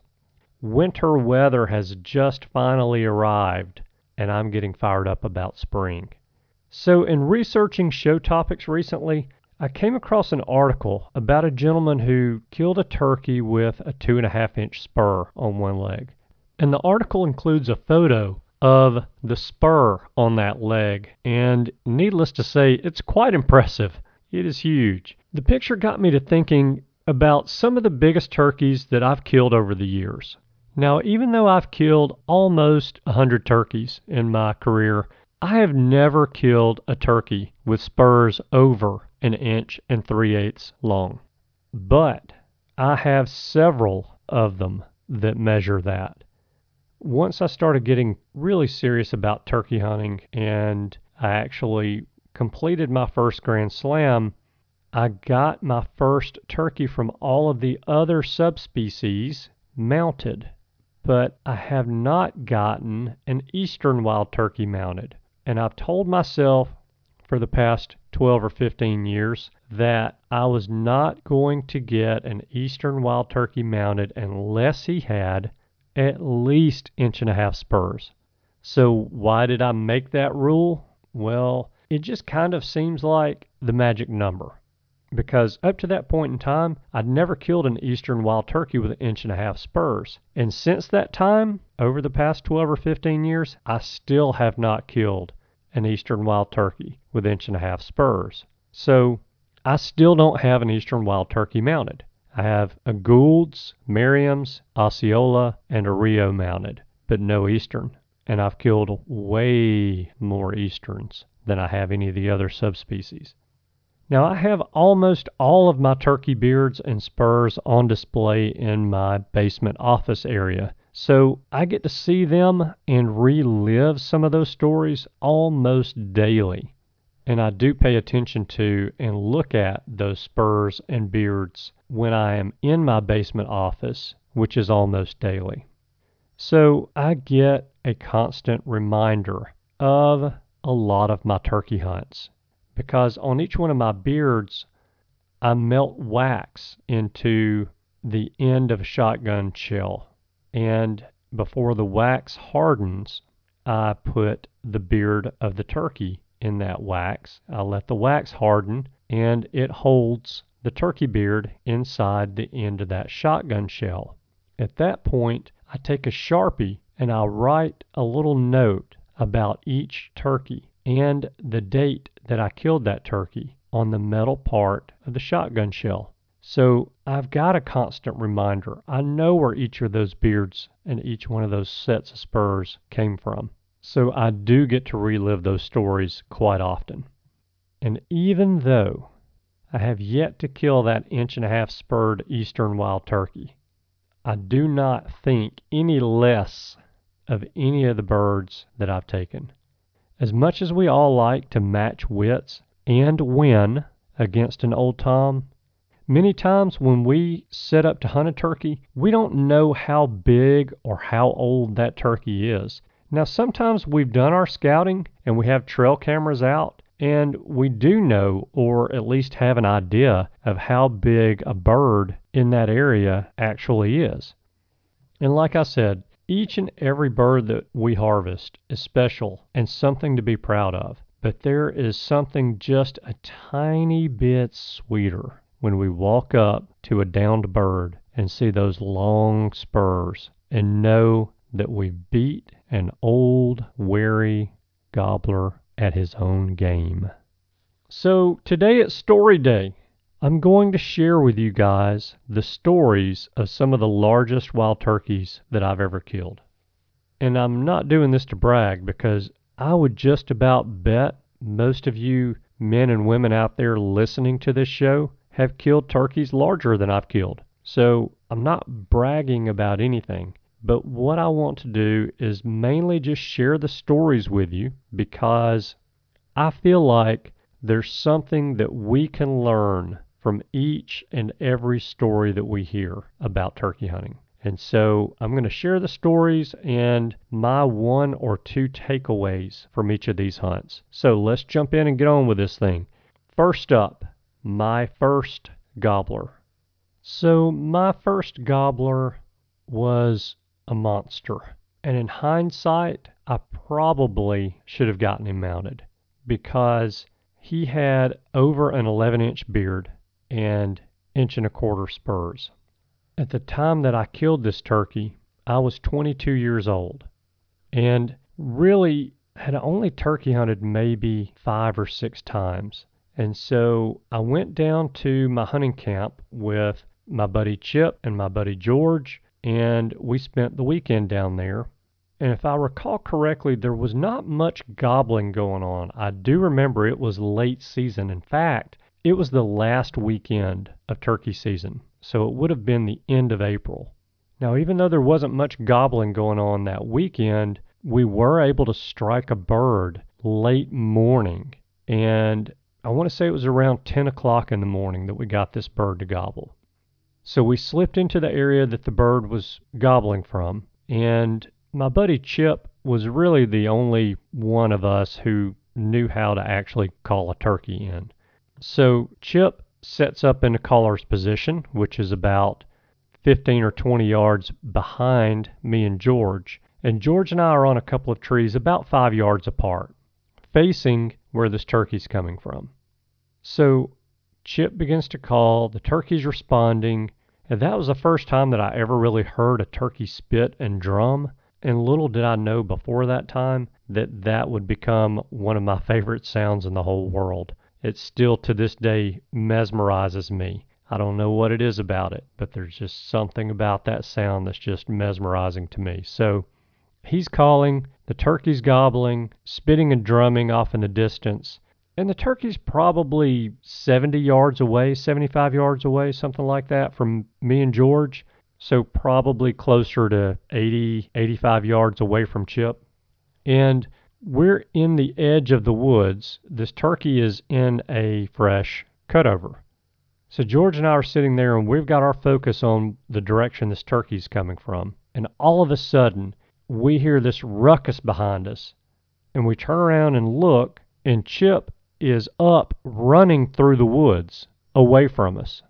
Winter 0.61 1.17
weather 1.17 1.65
has 1.65 1.95
just 1.95 2.45
finally 2.45 3.03
arrived, 3.03 3.81
and 4.15 4.31
I'm 4.31 4.51
getting 4.51 4.73
fired 4.73 5.07
up 5.07 5.23
about 5.23 5.57
spring. 5.57 6.09
So, 6.69 7.03
in 7.03 7.23
researching 7.23 7.89
show 7.89 8.19
topics 8.19 8.67
recently, 8.67 9.27
I 9.59 9.69
came 9.69 9.95
across 9.95 10.31
an 10.31 10.41
article 10.41 11.09
about 11.15 11.45
a 11.45 11.51
gentleman 11.51 11.97
who 11.97 12.43
killed 12.51 12.77
a 12.77 12.83
turkey 12.83 13.41
with 13.41 13.81
a 13.83 13.93
two 13.93 14.17
and 14.17 14.25
a 14.25 14.29
half 14.29 14.57
inch 14.57 14.79
spur 14.79 15.25
on 15.35 15.57
one 15.57 15.79
leg. 15.79 16.11
And 16.59 16.71
the 16.71 16.81
article 16.83 17.25
includes 17.25 17.69
a 17.69 17.75
photo 17.75 18.39
of 18.61 19.05
the 19.23 19.35
spur 19.35 19.99
on 20.15 20.35
that 20.35 20.61
leg, 20.61 21.09
and 21.25 21.71
needless 21.87 22.31
to 22.33 22.43
say, 22.43 22.73
it's 22.73 23.01
quite 23.01 23.33
impressive. 23.33 23.99
It 24.31 24.45
is 24.45 24.59
huge. 24.59 25.17
The 25.33 25.41
picture 25.41 25.75
got 25.75 25.99
me 25.99 26.11
to 26.11 26.19
thinking 26.19 26.83
about 27.09 27.49
some 27.49 27.75
of 27.75 27.81
the 27.81 27.89
biggest 27.89 28.31
turkeys 28.31 28.85
that 28.85 29.01
I've 29.01 29.23
killed 29.23 29.51
over 29.51 29.73
the 29.73 29.87
years. 29.87 30.37
Now, 30.75 31.01
even 31.03 31.31
though 31.31 31.47
I've 31.47 31.71
killed 31.71 32.19
almost 32.27 32.99
a 33.07 33.09
100 33.09 33.47
turkeys 33.47 33.99
in 34.07 34.29
my 34.29 34.53
career, 34.53 35.07
I 35.41 35.57
have 35.57 35.73
never 35.73 36.27
killed 36.27 36.81
a 36.87 36.95
turkey 36.95 37.51
with 37.65 37.81
spurs 37.81 38.39
over 38.53 39.09
an 39.23 39.33
inch 39.33 39.81
and 39.89 40.05
three 40.05 40.35
eighths 40.35 40.73
long. 40.83 41.19
But 41.73 42.31
I 42.77 42.95
have 42.95 43.27
several 43.27 44.19
of 44.29 44.59
them 44.59 44.83
that 45.09 45.35
measure 45.35 45.81
that. 45.81 46.23
Once 46.99 47.41
I 47.41 47.47
started 47.47 47.85
getting 47.85 48.17
really 48.35 48.67
serious 48.67 49.13
about 49.13 49.47
turkey 49.47 49.79
hunting 49.79 50.21
and 50.31 50.95
I 51.19 51.29
actually 51.29 52.05
completed 52.35 52.91
my 52.91 53.07
first 53.07 53.41
Grand 53.41 53.71
Slam, 53.71 54.35
I 54.91 55.09
got 55.09 55.61
my 55.61 55.85
first 55.97 56.39
turkey 56.47 56.87
from 56.87 57.11
all 57.19 57.51
of 57.51 57.59
the 57.59 57.79
other 57.85 58.23
subspecies 58.23 59.51
mounted, 59.75 60.49
but 61.03 61.37
I 61.45 61.53
have 61.53 61.87
not 61.87 62.45
gotten 62.45 63.15
an 63.27 63.43
eastern 63.53 64.01
wild 64.01 64.31
turkey 64.31 64.65
mounted. 64.65 65.15
And 65.45 65.59
I've 65.59 65.75
told 65.75 66.07
myself 66.07 66.73
for 67.23 67.37
the 67.37 67.45
past 67.45 67.97
12 68.13 68.43
or 68.43 68.49
15 68.49 69.05
years 69.05 69.51
that 69.69 70.17
I 70.31 70.47
was 70.47 70.67
not 70.67 71.23
going 71.23 71.67
to 71.67 71.79
get 71.79 72.25
an 72.25 72.41
eastern 72.49 73.03
wild 73.03 73.29
turkey 73.29 73.61
mounted 73.61 74.11
unless 74.15 74.87
he 74.87 75.01
had 75.01 75.51
at 75.95 76.19
least 76.19 76.89
inch 76.97 77.21
and 77.21 77.29
a 77.29 77.35
half 77.35 77.53
spurs. 77.53 78.11
So 78.63 79.03
why 79.11 79.45
did 79.45 79.61
I 79.61 79.71
make 79.71 80.09
that 80.09 80.33
rule? 80.33 80.83
Well, 81.13 81.69
it 81.91 81.99
just 81.99 82.25
kind 82.25 82.55
of 82.55 82.65
seems 82.65 83.03
like 83.03 83.47
the 83.61 83.73
magic 83.73 84.09
number. 84.09 84.58
Because 85.15 85.57
up 85.63 85.79
to 85.79 85.87
that 85.87 86.07
point 86.07 86.33
in 86.33 86.37
time, 86.37 86.77
I'd 86.93 87.07
never 87.07 87.35
killed 87.35 87.65
an 87.65 87.83
eastern 87.83 88.21
wild 88.21 88.47
turkey 88.47 88.77
with 88.77 88.91
an 88.91 88.97
inch 88.99 89.23
and 89.23 89.31
a 89.31 89.35
half 89.35 89.57
spurs. 89.57 90.19
And 90.35 90.53
since 90.53 90.87
that 90.87 91.11
time, 91.11 91.61
over 91.79 91.99
the 91.99 92.11
past 92.11 92.43
12 92.43 92.69
or 92.69 92.75
15 92.75 93.25
years, 93.25 93.57
I 93.65 93.79
still 93.79 94.33
have 94.33 94.59
not 94.59 94.85
killed 94.85 95.33
an 95.73 95.85
eastern 95.85 96.25
wild 96.25 96.51
turkey 96.51 96.99
with 97.11 97.25
inch 97.25 97.47
and 97.47 97.55
a 97.55 97.59
half 97.59 97.81
spurs. 97.81 98.45
So 98.71 99.19
I 99.65 99.77
still 99.77 100.13
don't 100.13 100.41
have 100.41 100.61
an 100.61 100.69
eastern 100.69 101.05
wild 101.05 101.31
turkey 101.31 101.59
mounted. 101.59 102.03
I 102.37 102.43
have 102.43 102.77
a 102.85 102.93
Gould's, 102.93 103.73
Merriam's, 103.87 104.61
Osceola, 104.77 105.57
and 105.71 105.87
a 105.87 105.91
Rio 105.91 106.31
mounted, 106.31 106.83
but 107.07 107.19
no 107.19 107.47
eastern. 107.47 107.97
And 108.27 108.39
I've 108.39 108.59
killed 108.59 109.01
way 109.07 110.11
more 110.19 110.53
easterns 110.53 111.25
than 111.47 111.57
I 111.57 111.65
have 111.65 111.91
any 111.91 112.09
of 112.09 112.13
the 112.15 112.29
other 112.29 112.47
subspecies. 112.47 113.33
Now, 114.11 114.25
I 114.25 114.33
have 114.33 114.61
almost 114.73 115.29
all 115.37 115.69
of 115.69 115.79
my 115.79 115.93
turkey 115.93 116.33
beards 116.33 116.79
and 116.79 117.01
spurs 117.03 117.59
on 117.63 117.87
display 117.87 118.47
in 118.47 118.89
my 118.89 119.19
basement 119.19 119.77
office 119.79 120.25
area, 120.25 120.73
so 120.91 121.41
I 121.51 121.65
get 121.65 121.83
to 121.83 121.89
see 121.89 122.25
them 122.25 122.73
and 122.87 123.21
relive 123.21 124.01
some 124.01 124.23
of 124.23 124.31
those 124.31 124.49
stories 124.49 125.07
almost 125.19 126.11
daily. 126.11 126.73
And 127.27 127.39
I 127.39 127.51
do 127.51 127.75
pay 127.75 127.97
attention 127.97 128.45
to 128.45 128.91
and 128.97 129.15
look 129.15 129.53
at 129.53 129.83
those 129.85 130.19
spurs 130.19 130.81
and 130.89 131.11
beards 131.11 131.71
when 131.87 132.11
I 132.11 132.37
am 132.37 132.53
in 132.63 132.83
my 132.83 133.01
basement 133.01 133.49
office, 133.49 134.15
which 134.33 134.57
is 134.57 134.71
almost 134.71 135.19
daily. 135.19 135.67
So 136.35 136.89
I 136.95 137.13
get 137.13 137.69
a 137.85 137.93
constant 137.93 138.63
reminder 138.65 139.53
of 139.79 140.33
a 140.63 140.71
lot 140.71 141.11
of 141.11 141.23
my 141.23 141.37
turkey 141.37 141.77
hunts 141.77 142.31
because 142.79 143.17
on 143.17 143.41
each 143.41 143.59
one 143.59 143.69
of 143.69 143.75
my 143.75 143.91
beards, 143.91 144.65
I 145.41 145.53
melt 145.53 145.99
wax 145.99 146.77
into 146.87 147.67
the 148.05 148.31
end 148.39 148.71
of 148.71 148.79
a 148.79 148.85
shotgun 148.85 149.51
shell. 149.51 150.07
And 150.53 151.05
before 151.35 151.75
the 151.75 151.83
wax 151.83 152.37
hardens, 152.37 153.21
I 153.65 153.95
put 154.05 154.47
the 154.63 154.79
beard 154.79 155.29
of 155.41 155.57
the 155.57 155.63
turkey 155.65 156.21
in 156.39 156.57
that 156.59 156.81
wax. 156.81 157.41
I 157.49 157.63
let 157.63 157.85
the 157.87 157.95
wax 157.95 158.31
harden 158.31 158.87
and 159.09 159.45
it 159.51 159.71
holds 159.71 160.43
the 160.63 160.71
turkey 160.71 161.05
beard 161.05 161.51
inside 161.65 162.37
the 162.37 162.49
end 162.53 162.79
of 162.79 162.87
that 162.87 163.11
shotgun 163.11 163.67
shell. 163.67 164.15
At 164.57 164.77
that 164.77 165.03
point, 165.03 165.51
I 165.67 165.79
take 165.79 166.07
a 166.07 166.11
Sharpie 166.11 166.79
and 166.97 167.11
I 167.11 167.25
write 167.25 167.83
a 167.95 168.03
little 168.03 168.37
note 168.37 168.95
about 169.17 169.61
each 169.65 170.13
turkey 170.15 170.68
and 170.85 171.29
the 171.41 171.61
date 171.61 172.09
that 172.27 172.39
I 172.39 172.49
killed 172.49 172.85
that 172.85 173.03
turkey 173.03 173.57
on 173.71 173.91
the 173.91 173.99
metal 173.99 174.37
part 174.37 174.91
of 175.05 175.13
the 175.13 175.19
shotgun 175.19 175.71
shell. 175.71 176.13
So 176.41 176.91
I've 177.05 177.29
got 177.29 177.55
a 177.55 177.61
constant 177.61 178.17
reminder. 178.17 178.81
I 178.87 179.01
know 179.01 179.35
where 179.35 179.53
each 179.53 179.81
of 179.81 179.91
those 179.91 180.13
beards 180.13 180.69
and 180.85 181.03
each 181.05 181.29
one 181.29 181.43
of 181.43 181.51
those 181.51 181.69
sets 181.69 182.11
of 182.11 182.17
spurs 182.17 182.79
came 182.89 183.17
from. 183.17 183.51
So 183.81 184.11
I 184.13 184.29
do 184.31 184.65
get 184.65 184.85
to 184.85 184.97
relive 184.97 185.43
those 185.43 185.63
stories 185.63 186.23
quite 186.29 186.61
often. 186.61 187.05
And 187.81 188.01
even 188.09 188.59
though 188.59 189.09
I 189.71 189.77
have 189.77 190.01
yet 190.01 190.39
to 190.39 190.47
kill 190.47 190.83
that 190.83 191.05
inch 191.09 191.37
and 191.37 191.45
a 191.45 191.49
half 191.49 191.69
spurred 191.69 192.23
eastern 192.27 192.77
wild 192.77 193.05
turkey, 193.05 193.55
I 194.25 194.35
do 194.35 194.67
not 194.67 195.11
think 195.23 195.61
any 195.71 195.99
less 195.99 196.77
of 197.27 197.43
any 197.55 197.85
of 197.85 197.95
the 197.95 198.03
birds 198.03 198.65
that 198.77 198.89
I've 198.89 199.07
taken. 199.07 199.51
As 200.21 200.33
much 200.33 200.61
as 200.61 200.73
we 200.73 200.85
all 200.85 201.15
like 201.15 201.49
to 201.51 201.61
match 201.61 202.09
wits 202.09 202.61
and 202.85 203.21
win 203.21 203.85
against 204.17 204.65
an 204.65 204.73
old 204.73 204.97
Tom, 204.97 205.45
many 206.09 206.33
times 206.33 206.81
when 206.81 207.05
we 207.05 207.45
set 207.49 207.85
up 207.85 208.01
to 208.01 208.09
hunt 208.09 208.27
a 208.27 208.33
turkey, 208.33 208.81
we 208.95 209.11
don't 209.11 209.33
know 209.33 209.71
how 209.71 210.07
big 210.07 210.73
or 210.83 210.97
how 210.97 211.31
old 211.31 211.77
that 211.77 211.95
turkey 211.95 212.51
is. 212.51 212.81
Now, 213.09 213.23
sometimes 213.23 213.87
we've 213.87 214.11
done 214.11 214.33
our 214.33 214.45
scouting 214.45 215.07
and 215.25 215.37
we 215.37 215.45
have 215.45 215.65
trail 215.65 215.95
cameras 215.95 216.43
out, 216.43 216.81
and 216.99 217.37
we 217.37 217.69
do 217.69 218.01
know, 218.01 218.49
or 218.51 218.93
at 218.93 219.07
least 219.07 219.35
have 219.35 219.57
an 219.57 219.65
idea, 219.65 220.29
of 220.43 220.57
how 220.57 220.89
big 220.89 221.41
a 221.45 221.53
bird 221.53 222.17
in 222.33 222.49
that 222.49 222.69
area 222.69 223.31
actually 223.37 224.01
is. 224.01 224.35
And 225.21 225.33
like 225.33 225.55
I 225.55 225.63
said, 225.63 226.03
each 226.29 226.59
and 226.59 226.71
every 226.77 227.09
bird 227.09 227.47
that 227.47 227.65
we 227.73 227.95
harvest 227.95 228.59
is 228.69 228.79
special 228.79 229.47
and 229.55 229.67
something 229.67 230.15
to 230.15 230.21
be 230.21 230.37
proud 230.37 230.75
of. 230.75 231.01
But 231.21 231.39
there 231.39 231.69
is 231.69 231.97
something 231.97 232.59
just 232.59 232.99
a 233.03 233.15
tiny 233.23 234.07
bit 234.07 234.53
sweeter 234.53 235.41
when 235.59 235.77
we 235.77 235.89
walk 235.89 236.35
up 236.35 236.71
to 236.83 237.01
a 237.01 237.05
downed 237.05 237.51
bird 237.51 237.97
and 238.15 238.29
see 238.29 238.51
those 238.51 238.79
long 238.79 239.51
spurs 239.53 240.29
and 240.51 240.81
know 240.81 241.33
that 241.51 241.69
we've 241.69 242.09
beat 242.11 242.51
an 242.69 242.91
old, 243.01 243.65
wary 243.75 244.53
gobbler 244.91 245.59
at 245.77 245.95
his 245.95 246.13
own 246.15 246.53
game. 246.53 247.09
So 247.89 248.39
today 248.45 248.77
it's 248.77 248.93
story 248.93 249.39
day. 249.39 249.73
I'm 250.21 250.41
going 250.41 250.73
to 250.73 250.77
share 250.77 251.21
with 251.21 251.37
you 251.37 251.49
guys 251.49 252.13
the 252.27 252.41
stories 252.41 253.29
of 253.37 253.49
some 253.49 253.73
of 253.73 253.79
the 253.79 253.87
largest 253.87 254.53
wild 254.53 254.81
turkeys 254.81 255.39
that 255.49 255.63
I've 255.63 255.79
ever 255.79 256.01
killed. 256.01 256.41
And 257.21 257.37
I'm 257.37 257.63
not 257.63 257.87
doing 257.87 258.11
this 258.11 258.25
to 258.25 258.35
brag 258.35 258.85
because 258.85 259.31
I 259.57 259.73
would 259.73 259.95
just 259.95 260.29
about 260.29 260.83
bet 260.83 261.21
most 261.39 261.87
of 261.87 261.95
you 261.95 262.35
men 262.59 262.89
and 262.89 263.07
women 263.07 263.31
out 263.31 263.55
there 263.55 263.79
listening 263.79 264.39
to 264.39 264.51
this 264.51 264.67
show 264.67 265.13
have 265.29 265.57
killed 265.57 265.87
turkeys 265.87 266.33
larger 266.33 266.77
than 266.77 266.89
I've 266.89 267.07
killed. 267.07 267.41
So 267.63 268.11
I'm 268.29 268.43
not 268.43 268.89
bragging 268.89 269.47
about 269.47 269.79
anything. 269.79 270.35
But 270.61 270.83
what 270.83 271.17
I 271.17 271.29
want 271.29 271.59
to 271.59 271.69
do 271.69 272.11
is 272.19 272.43
mainly 272.43 272.99
just 272.99 273.21
share 273.21 273.57
the 273.57 273.69
stories 273.69 274.29
with 274.29 274.51
you 274.51 274.73
because 274.93 275.77
I 276.35 276.49
feel 276.49 276.85
like 276.85 277.31
there's 277.63 277.89
something 277.89 278.55
that 278.55 278.73
we 278.73 279.07
can 279.07 279.39
learn 279.39 279.99
from 280.21 280.43
each 280.51 281.03
and 281.11 281.31
every 281.39 281.79
story 281.79 282.31
that 282.31 282.45
we 282.45 282.63
hear 282.63 283.03
about 283.19 283.55
turkey 283.55 283.87
hunting. 283.87 284.17
And 284.41 284.59
so 284.59 285.15
I'm 285.19 285.31
going 285.31 285.43
to 285.43 285.49
share 285.49 285.79
the 285.79 285.87
stories 285.87 286.55
and 286.63 287.15
my 287.29 287.63
one 287.63 288.13
or 288.13 288.37
two 288.37 288.69
takeaways 288.69 289.67
from 289.73 289.91
each 289.91 290.07
of 290.07 290.17
these 290.17 290.37
hunts. 290.37 290.81
So 290.91 291.19
let's 291.19 291.43
jump 291.43 291.73
in 291.73 291.87
and 291.87 291.97
get 291.97 292.07
on 292.07 292.25
with 292.25 292.37
this 292.37 292.57
thing. 292.57 292.87
First 293.35 293.71
up, 293.71 294.05
my 294.43 294.85
first 294.85 295.49
gobbler. 295.77 296.41
So 297.01 297.51
my 297.51 297.91
first 297.91 298.43
gobbler 298.43 299.19
was 299.67 300.35
a 300.67 300.75
monster. 300.75 301.37
And 301.83 301.97
in 301.97 302.07
hindsight, 302.07 303.09
I 303.27 303.39
probably 303.51 304.61
should 304.65 304.87
have 304.87 304.99
gotten 304.99 305.27
him 305.27 305.39
mounted 305.39 305.83
because 306.27 307.05
he 307.39 307.65
had 307.65 308.17
over 308.33 308.69
an 308.69 308.85
11 308.85 309.21
inch 309.21 309.51
beard 309.51 309.91
and 310.29 310.81
inch 311.15 311.37
and 311.37 311.45
a 311.45 311.49
quarter 311.49 311.87
spurs. 311.87 312.51
At 313.17 313.29
the 313.29 313.39
time 313.39 313.81
that 313.81 313.95
I 313.95 314.05
killed 314.05 314.43
this 314.43 314.61
turkey, 314.61 315.19
I 315.45 315.59
was 315.59 315.79
22 315.79 316.31
years 316.31 316.67
old 316.67 317.05
and 317.73 318.15
really 318.37 319.13
had 319.35 319.55
only 319.55 319.89
turkey 319.89 320.33
hunted 320.33 320.61
maybe 320.63 321.33
five 321.35 321.77
or 321.77 321.85
six 321.85 322.21
times. 322.21 322.85
And 323.17 323.35
so 323.35 324.01
I 324.11 324.19
went 324.19 324.55
down 324.55 324.89
to 324.93 325.29
my 325.29 325.45
hunting 325.45 325.73
camp 325.73 326.21
with 326.31 326.83
my 327.07 327.25
buddy 327.27 327.57
Chip 327.57 327.99
and 328.03 328.15
my 328.15 328.27
buddy 328.27 328.55
George, 328.55 329.21
and 329.43 329.93
we 329.99 330.17
spent 330.17 330.55
the 330.55 330.63
weekend 330.63 331.09
down 331.09 331.35
there. 331.35 331.67
And 332.19 332.31
if 332.31 332.43
I 332.43 332.55
recall 332.55 332.97
correctly, 332.97 333.55
there 333.55 333.73
was 333.73 333.95
not 333.95 334.27
much 334.27 334.61
gobbling 334.75 335.31
going 335.31 335.63
on. 335.63 335.91
I 335.95 336.11
do 336.11 336.39
remember 336.39 336.85
it 336.85 336.99
was 336.99 337.17
late 337.17 337.61
season. 337.61 338.09
In 338.09 338.21
fact, 338.21 338.77
it 339.03 339.13
was 339.13 339.29
the 339.29 339.43
last 339.43 339.97
weekend 339.97 340.69
of 340.89 340.99
turkey 340.99 341.31
season, 341.31 341.81
so 342.01 342.27
it 342.27 342.33
would 342.33 342.49
have 342.49 342.65
been 342.65 342.85
the 342.85 343.01
end 343.07 343.31
of 343.31 343.41
April. 343.41 343.93
Now, 344.41 344.55
even 344.55 344.77
though 344.77 344.89
there 344.89 345.01
wasn't 345.01 345.33
much 345.33 345.63
gobbling 345.63 346.11
going 346.11 346.39
on 346.39 346.65
that 346.65 346.85
weekend, 346.85 347.59
we 347.83 348.03
were 348.03 348.41
able 348.41 348.65
to 348.65 348.73
strike 348.73 349.31
a 349.31 349.35
bird 349.35 350.01
late 350.23 350.71
morning. 350.71 351.53
And 351.87 352.53
I 352.83 352.89
want 352.89 353.09
to 353.09 353.15
say 353.15 353.27
it 353.27 353.31
was 353.31 353.45
around 353.45 353.85
10 353.85 354.07
o'clock 354.07 354.51
in 354.51 354.59
the 354.59 354.65
morning 354.65 355.07
that 355.07 355.15
we 355.15 355.25
got 355.25 355.53
this 355.53 355.67
bird 355.67 355.99
to 355.99 356.05
gobble. 356.05 356.55
So 357.23 357.43
we 357.43 357.57
slipped 357.57 357.97
into 357.97 358.19
the 358.19 358.31
area 358.31 358.65
that 358.65 358.83
the 358.83 358.91
bird 358.91 359.29
was 359.29 359.59
gobbling 359.77 360.23
from. 360.23 360.67
And 360.87 361.47
my 361.71 361.89
buddy 361.89 362.19
Chip 362.19 362.67
was 362.83 363.07
really 363.07 363.45
the 363.45 363.67
only 363.67 364.17
one 364.31 364.71
of 364.71 364.83
us 364.83 365.17
who 365.17 365.55
knew 365.75 366.07
how 366.07 366.33
to 366.33 366.41
actually 366.41 366.91
call 367.03 367.29
a 367.31 367.35
turkey 367.35 367.85
in. 367.85 368.11
So 368.61 369.09
Chip 369.21 369.63
sets 369.81 370.23
up 370.23 370.43
in 370.43 370.53
a 370.53 370.59
caller's 370.59 371.05
position, 371.05 371.65
which 371.71 371.97
is 371.97 372.11
about 372.11 372.65
15 373.23 373.63
or 373.63 373.71
20 373.71 374.05
yards 374.05 374.51
behind 374.51 375.49
me 375.63 375.85
and 375.85 375.99
George. 375.99 376.61
And 376.83 377.01
George 377.01 377.31
and 377.31 377.39
I 377.39 377.51
are 377.51 377.65
on 377.65 377.77
a 377.77 377.81
couple 377.81 378.11
of 378.11 378.19
trees 378.19 378.55
about 378.55 378.87
five 378.87 379.13
yards 379.13 379.47
apart, 379.47 379.95
facing 380.51 381.13
where 381.31 381.47
this 381.47 381.63
turkey's 381.63 382.07
coming 382.07 382.37
from. 382.37 382.71
So 383.41 383.91
Chip 384.43 384.77
begins 384.77 385.07
to 385.09 385.17
call, 385.17 385.69
the 385.69 385.79
turkey's 385.79 386.25
responding, 386.25 387.11
and 387.49 387.61
that 387.61 387.77
was 387.77 387.87
the 387.87 387.95
first 387.95 388.27
time 388.27 388.49
that 388.49 388.59
I 388.59 388.75
ever 388.75 388.97
really 388.97 389.23
heard 389.23 389.61
a 389.61 389.65
turkey 389.65 390.05
spit 390.05 390.55
and 390.59 390.81
drum. 390.81 391.31
And 391.61 391.83
little 391.83 392.09
did 392.09 392.23
I 392.25 392.35
know 392.35 392.63
before 392.63 393.05
that 393.05 393.27
time 393.29 393.69
that 393.87 394.23
that 394.23 394.49
would 394.49 394.67
become 394.67 395.23
one 395.29 395.55
of 395.55 395.63
my 395.63 395.79
favorite 395.79 396.25
sounds 396.25 396.65
in 396.65 396.73
the 396.73 396.83
whole 396.83 397.09
world. 397.09 397.53
It 397.81 397.97
still 397.97 398.35
to 398.37 398.53
this 398.53 398.75
day 398.75 399.21
mesmerizes 399.33 400.29
me. 400.29 400.65
I 400.91 400.97
don't 400.97 401.17
know 401.17 401.31
what 401.31 401.51
it 401.51 401.61
is 401.61 401.79
about 401.79 402.13
it, 402.13 402.25
but 402.35 402.51
there's 402.51 402.75
just 402.75 403.09
something 403.09 403.49
about 403.49 403.85
that 403.85 404.03
sound 404.03 404.47
that's 404.47 404.57
just 404.57 404.89
mesmerizing 404.89 405.67
to 405.69 405.81
me. 405.81 406.01
So 406.03 406.45
he's 407.05 407.27
calling, 407.27 407.87
the 408.07 408.13
turkey's 408.13 408.61
gobbling, 408.61 409.31
spitting 409.45 409.93
and 409.93 410.03
drumming 410.03 410.51
off 410.51 410.73
in 410.75 410.81
the 410.81 410.87
distance. 410.87 411.59
And 411.95 412.09
the 412.09 412.15
turkey's 412.15 412.57
probably 412.57 413.53
70 413.61 414.19
yards 414.19 414.61
away, 414.61 414.95
75 414.95 415.53
yards 415.53 415.85
away, 415.85 416.11
something 416.11 416.45
like 416.45 416.67
that 416.69 416.93
from 416.93 417.25
me 417.39 417.61
and 417.61 417.73
George. 417.73 418.25
So 418.57 418.83
probably 418.83 419.53
closer 419.53 420.09
to 420.09 420.37
80, 420.49 421.09
85 421.15 421.65
yards 421.65 422.01
away 422.01 422.25
from 422.25 422.45
Chip. 422.45 422.83
And 423.45 423.87
we're 424.21 424.65
in 424.73 424.97
the 424.97 425.17
edge 425.17 425.51
of 425.51 425.63
the 425.63 425.73
woods. 425.73 426.39
This 426.49 426.71
turkey 426.71 427.21
is 427.21 427.41
in 427.47 427.81
a 427.87 428.27
fresh 428.33 428.85
cutover. 429.07 429.55
So 430.27 430.43
George 430.43 430.77
and 430.77 430.85
I 430.85 430.91
are 430.91 431.03
sitting 431.03 431.35
there 431.35 431.57
and 431.57 431.67
we've 431.67 431.85
got 431.85 432.03
our 432.03 432.13
focus 432.13 432.61
on 432.61 432.97
the 433.09 433.21
direction 433.21 433.69
this 433.69 433.81
turkey's 433.81 434.27
coming 434.27 434.57
from. 434.57 434.93
And 435.15 435.27
all 435.39 435.61
of 435.61 435.71
a 435.71 435.77
sudden, 435.77 436.35
we 436.67 436.99
hear 436.99 437.19
this 437.19 437.43
ruckus 437.43 437.99
behind 437.99 438.47
us. 438.47 438.73
And 439.33 439.45
we 439.45 439.55
turn 439.55 439.77
around 439.77 440.15
and 440.15 440.27
look, 440.27 440.81
and 441.05 441.25
Chip 441.25 441.71
is 441.99 442.29
up 442.39 442.73
running 442.83 443.47
through 443.47 443.77
the 443.77 443.85
woods 443.85 444.47
away 444.75 445.07
from 445.07 445.37
us. 445.37 445.61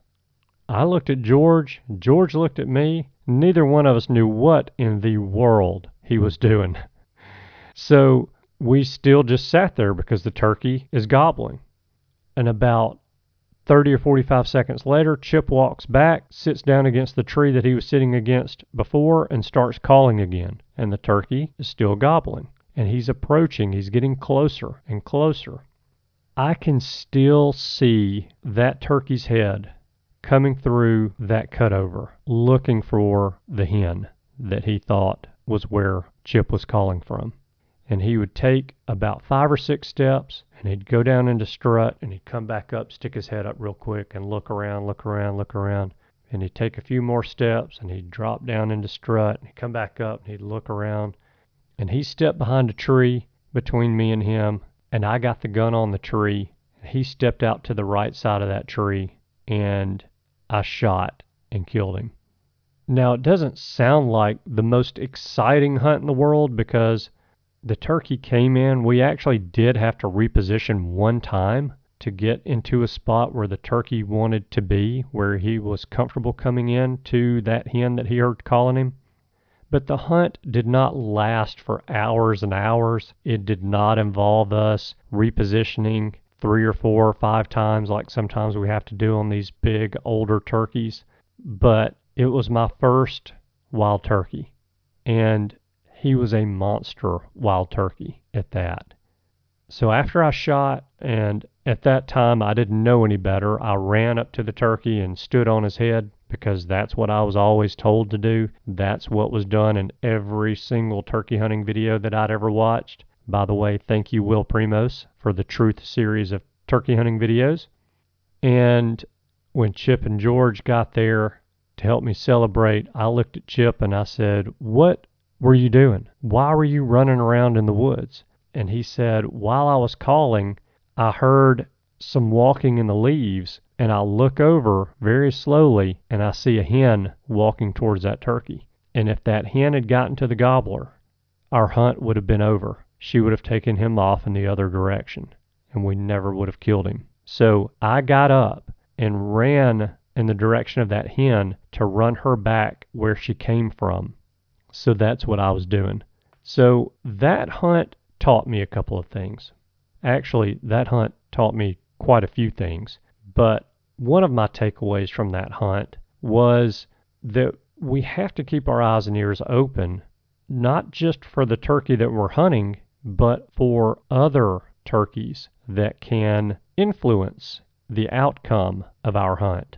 I 0.67 0.83
looked 0.83 1.09
at 1.09 1.21
George, 1.21 1.81
George 1.99 2.35
looked 2.35 2.59
at 2.59 2.67
me. 2.67 3.07
Neither 3.27 3.65
one 3.65 3.85
of 3.85 3.95
us 3.95 4.09
knew 4.09 4.27
what 4.27 4.71
in 4.77 5.01
the 5.01 5.17
world 5.17 5.89
he 6.03 6.17
was 6.17 6.37
doing. 6.37 6.75
So 7.75 8.27
we 8.61 8.83
still 8.83 9.23
just 9.23 9.47
sat 9.47 9.77
there 9.77 9.93
because 9.93 10.23
the 10.23 10.31
turkey 10.31 10.87
is 10.91 11.05
gobbling. 11.05 11.61
And 12.35 12.47
about 12.49 12.99
30 13.65 13.93
or 13.93 13.97
45 13.97 14.47
seconds 14.47 14.85
later, 14.85 15.15
Chip 15.15 15.49
walks 15.49 15.85
back, 15.85 16.25
sits 16.29 16.61
down 16.61 16.85
against 16.85 17.15
the 17.15 17.23
tree 17.23 17.51
that 17.53 17.63
he 17.63 17.73
was 17.73 17.85
sitting 17.85 18.15
against 18.15 18.65
before, 18.75 19.27
and 19.31 19.45
starts 19.45 19.79
calling 19.79 20.19
again. 20.19 20.59
And 20.77 20.91
the 20.91 20.97
turkey 20.97 21.53
is 21.57 21.67
still 21.67 21.95
gobbling. 21.95 22.49
And 22.75 22.89
he's 22.89 23.07
approaching, 23.07 23.71
he's 23.71 23.89
getting 23.89 24.15
closer 24.15 24.81
and 24.87 25.03
closer. 25.03 25.63
I 26.35 26.53
can 26.53 26.79
still 26.79 27.53
see 27.53 28.29
that 28.43 28.81
turkey's 28.81 29.27
head 29.27 29.71
coming 30.21 30.55
through 30.55 31.13
that 31.19 31.51
cutover, 31.51 32.09
looking 32.27 32.81
for 32.81 33.39
the 33.47 33.65
hen 33.65 34.07
that 34.37 34.65
he 34.65 34.79
thought 34.79 35.27
was 35.45 35.63
where 35.71 36.05
Chip 36.23 36.51
was 36.51 36.65
calling 36.65 37.01
from 37.01 37.33
and 37.91 38.03
he 38.03 38.17
would 38.17 38.35
take 38.35 38.75
about 38.87 39.25
five 39.25 39.51
or 39.51 39.57
six 39.57 39.87
steps 39.87 40.43
and 40.59 40.67
he'd 40.67 40.85
go 40.85 41.01
down 41.01 41.27
into 41.27 41.45
strut 41.45 41.97
and 42.01 42.13
he'd 42.13 42.23
come 42.23 42.45
back 42.45 42.71
up, 42.71 42.91
stick 42.91 43.15
his 43.15 43.27
head 43.27 43.47
up 43.47 43.55
real 43.57 43.73
quick 43.73 44.13
and 44.13 44.29
look 44.29 44.51
around, 44.51 44.85
look 44.85 45.07
around, 45.07 45.37
look 45.37 45.55
around. 45.55 45.95
And 46.31 46.43
he'd 46.43 46.53
take 46.53 46.77
a 46.77 46.81
few 46.81 47.01
more 47.01 47.23
steps 47.23 47.79
and 47.79 47.89
he'd 47.89 48.11
drop 48.11 48.45
down 48.45 48.69
into 48.69 48.87
strut 48.87 49.39
and 49.39 49.47
he'd 49.47 49.55
come 49.55 49.71
back 49.71 49.99
up 49.99 50.19
and 50.19 50.31
he'd 50.31 50.41
look 50.41 50.69
around. 50.69 51.17
And 51.79 51.89
he 51.89 52.03
stepped 52.03 52.37
behind 52.37 52.69
a 52.69 52.73
tree 52.73 53.25
between 53.53 53.97
me 53.97 54.11
and 54.11 54.21
him 54.21 54.61
and 54.91 55.03
I 55.03 55.17
got 55.17 55.41
the 55.41 55.47
gun 55.47 55.73
on 55.73 55.89
the 55.89 55.97
tree. 55.97 56.53
He 56.83 57.01
stepped 57.03 57.41
out 57.41 57.63
to 57.63 57.73
the 57.73 57.85
right 57.85 58.15
side 58.15 58.43
of 58.43 58.49
that 58.49 58.67
tree 58.67 59.17
and 59.47 60.03
I 60.47 60.61
shot 60.61 61.23
and 61.51 61.65
killed 61.65 61.97
him. 61.97 62.11
Now, 62.87 63.13
it 63.13 63.23
doesn't 63.23 63.57
sound 63.57 64.11
like 64.11 64.37
the 64.45 64.63
most 64.63 64.99
exciting 64.99 65.77
hunt 65.77 66.01
in 66.01 66.07
the 66.07 66.13
world 66.13 66.55
because 66.55 67.09
the 67.63 67.75
turkey 67.75 68.17
came 68.17 68.55
in, 68.55 68.83
we 68.83 69.01
actually 69.01 69.37
did 69.37 69.75
have 69.75 69.97
to 69.97 70.07
reposition 70.07 70.85
one 70.85 71.19
time 71.19 71.73
to 71.99 72.11
get 72.11 72.41
into 72.45 72.81
a 72.81 72.87
spot 72.87 73.35
where 73.35 73.47
the 73.47 73.57
turkey 73.57 74.03
wanted 74.03 74.49
to 74.51 74.61
be, 74.61 75.01
where 75.11 75.37
he 75.37 75.59
was 75.59 75.83
comfortable 75.83 76.31
coming 76.31 76.69
in 76.69 76.97
to 77.03 77.41
that 77.41 77.67
hen 77.67 77.97
that 77.97 78.07
he 78.07 78.17
heard 78.17 78.43
calling 78.45 78.77
him. 78.77 78.93
But 79.69 79.85
the 79.85 79.97
hunt 79.97 80.37
did 80.49 80.65
not 80.65 80.95
last 80.95 81.59
for 81.59 81.83
hours 81.89 82.41
and 82.41 82.53
hours. 82.53 83.13
It 83.23 83.45
did 83.45 83.63
not 83.63 83.99
involve 83.99 84.53
us 84.53 84.95
repositioning 85.11 86.15
three 86.39 86.63
or 86.63 86.73
four 86.73 87.09
or 87.09 87.13
five 87.13 87.49
times 87.49 87.89
like 87.89 88.09
sometimes 88.09 88.57
we 88.57 88.69
have 88.69 88.85
to 88.85 88.95
do 88.95 89.17
on 89.17 89.29
these 89.29 89.51
big 89.51 89.97
older 90.05 90.39
turkeys. 90.39 91.03
But 91.37 91.97
it 92.15 92.27
was 92.27 92.49
my 92.49 92.69
first 92.79 93.33
wild 93.71 94.03
turkey. 94.03 94.53
And 95.05 95.55
he 96.01 96.15
was 96.15 96.33
a 96.33 96.45
monster 96.45 97.19
wild 97.35 97.69
turkey 97.69 98.21
at 98.33 98.51
that. 98.51 98.93
So 99.67 99.91
after 99.91 100.23
I 100.23 100.31
shot, 100.31 100.85
and 100.99 101.45
at 101.65 101.81
that 101.81 102.07
time 102.07 102.41
I 102.41 102.53
didn't 102.53 102.81
know 102.81 103.03
any 103.03 103.17
better, 103.17 103.61
I 103.61 103.75
ran 103.75 104.17
up 104.17 104.31
to 104.31 104.43
the 104.43 104.53
turkey 104.53 105.01
and 105.01 105.19
stood 105.19 105.49
on 105.49 105.63
his 105.63 105.75
head 105.75 106.09
because 106.29 106.65
that's 106.65 106.95
what 106.95 107.09
I 107.09 107.21
was 107.23 107.35
always 107.35 107.75
told 107.75 108.09
to 108.11 108.17
do. 108.17 108.47
That's 108.65 109.09
what 109.09 109.29
was 109.29 109.43
done 109.43 109.75
in 109.75 109.91
every 110.01 110.55
single 110.55 111.03
turkey 111.03 111.35
hunting 111.35 111.65
video 111.65 111.99
that 111.99 112.13
I'd 112.13 112.31
ever 112.31 112.49
watched. 112.49 113.03
By 113.27 113.43
the 113.43 113.53
way, 113.53 113.77
thank 113.77 114.13
you, 114.13 114.23
Will 114.23 114.45
Primos, 114.45 115.05
for 115.17 115.33
the 115.33 115.43
Truth 115.43 115.83
series 115.83 116.31
of 116.31 116.43
turkey 116.65 116.95
hunting 116.95 117.19
videos. 117.19 117.67
And 118.41 119.03
when 119.51 119.73
Chip 119.73 120.05
and 120.05 120.17
George 120.17 120.63
got 120.63 120.93
there 120.93 121.41
to 121.75 121.83
help 121.83 122.05
me 122.05 122.13
celebrate, 122.13 122.87
I 122.95 123.07
looked 123.07 123.35
at 123.35 123.47
Chip 123.47 123.81
and 123.81 123.93
I 123.93 124.05
said, 124.05 124.53
What 124.59 125.05
were 125.41 125.55
you 125.55 125.69
doing? 125.69 126.05
Why 126.19 126.53
were 126.53 126.65
you 126.65 126.83
running 126.83 127.19
around 127.19 127.55
in 127.55 127.65
the 127.65 127.71
woods? 127.73 128.25
And 128.53 128.69
he 128.69 128.83
said, 128.83 129.25
While 129.25 129.69
I 129.69 129.77
was 129.77 129.95
calling, 129.95 130.57
I 130.97 131.11
heard 131.11 131.65
some 131.97 132.29
walking 132.29 132.77
in 132.77 132.87
the 132.87 132.95
leaves, 132.95 133.61
and 133.77 133.89
I 133.89 134.01
look 134.01 134.41
over 134.41 134.93
very 134.99 135.31
slowly 135.31 136.01
and 136.09 136.21
I 136.21 136.31
see 136.31 136.57
a 136.57 136.63
hen 136.63 137.13
walking 137.29 137.71
towards 137.71 138.03
that 138.03 138.19
turkey. 138.19 138.67
And 138.93 139.07
if 139.07 139.23
that 139.23 139.45
hen 139.45 139.71
had 139.71 139.87
gotten 139.87 140.17
to 140.17 140.27
the 140.27 140.35
gobbler, 140.35 140.91
our 141.53 141.67
hunt 141.67 142.01
would 142.01 142.17
have 142.17 142.27
been 142.27 142.41
over. 142.41 142.85
She 142.97 143.21
would 143.21 143.31
have 143.31 143.43
taken 143.43 143.77
him 143.77 143.97
off 143.97 144.27
in 144.27 144.33
the 144.33 144.45
other 144.45 144.67
direction, 144.67 145.33
and 145.71 145.85
we 145.85 145.95
never 145.95 146.35
would 146.35 146.49
have 146.49 146.59
killed 146.59 146.85
him. 146.85 147.07
So 147.23 147.71
I 147.81 148.01
got 148.01 148.29
up 148.29 148.73
and 148.97 149.33
ran 149.33 149.91
in 150.17 150.25
the 150.25 150.33
direction 150.33 150.81
of 150.81 150.89
that 150.89 151.11
hen 151.11 151.55
to 151.71 151.85
run 151.85 152.15
her 152.15 152.35
back 152.35 152.87
where 152.91 153.15
she 153.15 153.33
came 153.33 153.69
from 153.69 154.15
so 154.71 154.93
that's 154.93 155.25
what 155.25 155.39
I 155.39 155.51
was 155.51 155.65
doing. 155.65 156.03
So 156.43 156.93
that 157.03 157.49
hunt 157.49 157.95
taught 158.19 158.47
me 158.47 158.61
a 158.61 158.67
couple 158.67 158.97
of 158.97 159.07
things. 159.07 159.51
Actually, 160.03 160.59
that 160.63 160.87
hunt 160.87 161.13
taught 161.31 161.53
me 161.53 161.77
quite 161.99 162.23
a 162.23 162.27
few 162.27 162.49
things. 162.49 162.99
But 163.35 163.69
one 163.97 164.23
of 164.23 164.31
my 164.31 164.47
takeaways 164.47 165.11
from 165.11 165.29
that 165.29 165.51
hunt 165.51 165.97
was 166.21 166.87
that 167.23 167.53
we 167.79 168.01
have 168.01 168.33
to 168.35 168.43
keep 168.43 168.67
our 168.67 168.81
eyes 168.81 169.07
and 169.07 169.17
ears 169.17 169.41
open, 169.47 170.01
not 170.47 170.91
just 170.91 171.23
for 171.23 171.45
the 171.45 171.57
turkey 171.57 171.95
that 171.95 172.11
we're 172.11 172.29
hunting, 172.29 172.77
but 173.03 173.49
for 173.53 173.99
other 174.09 174.59
turkeys 174.85 175.49
that 175.67 175.99
can 176.01 176.57
influence 176.77 177.61
the 177.89 178.09
outcome 178.09 178.83
of 179.03 179.15
our 179.15 179.37
hunt. 179.37 179.77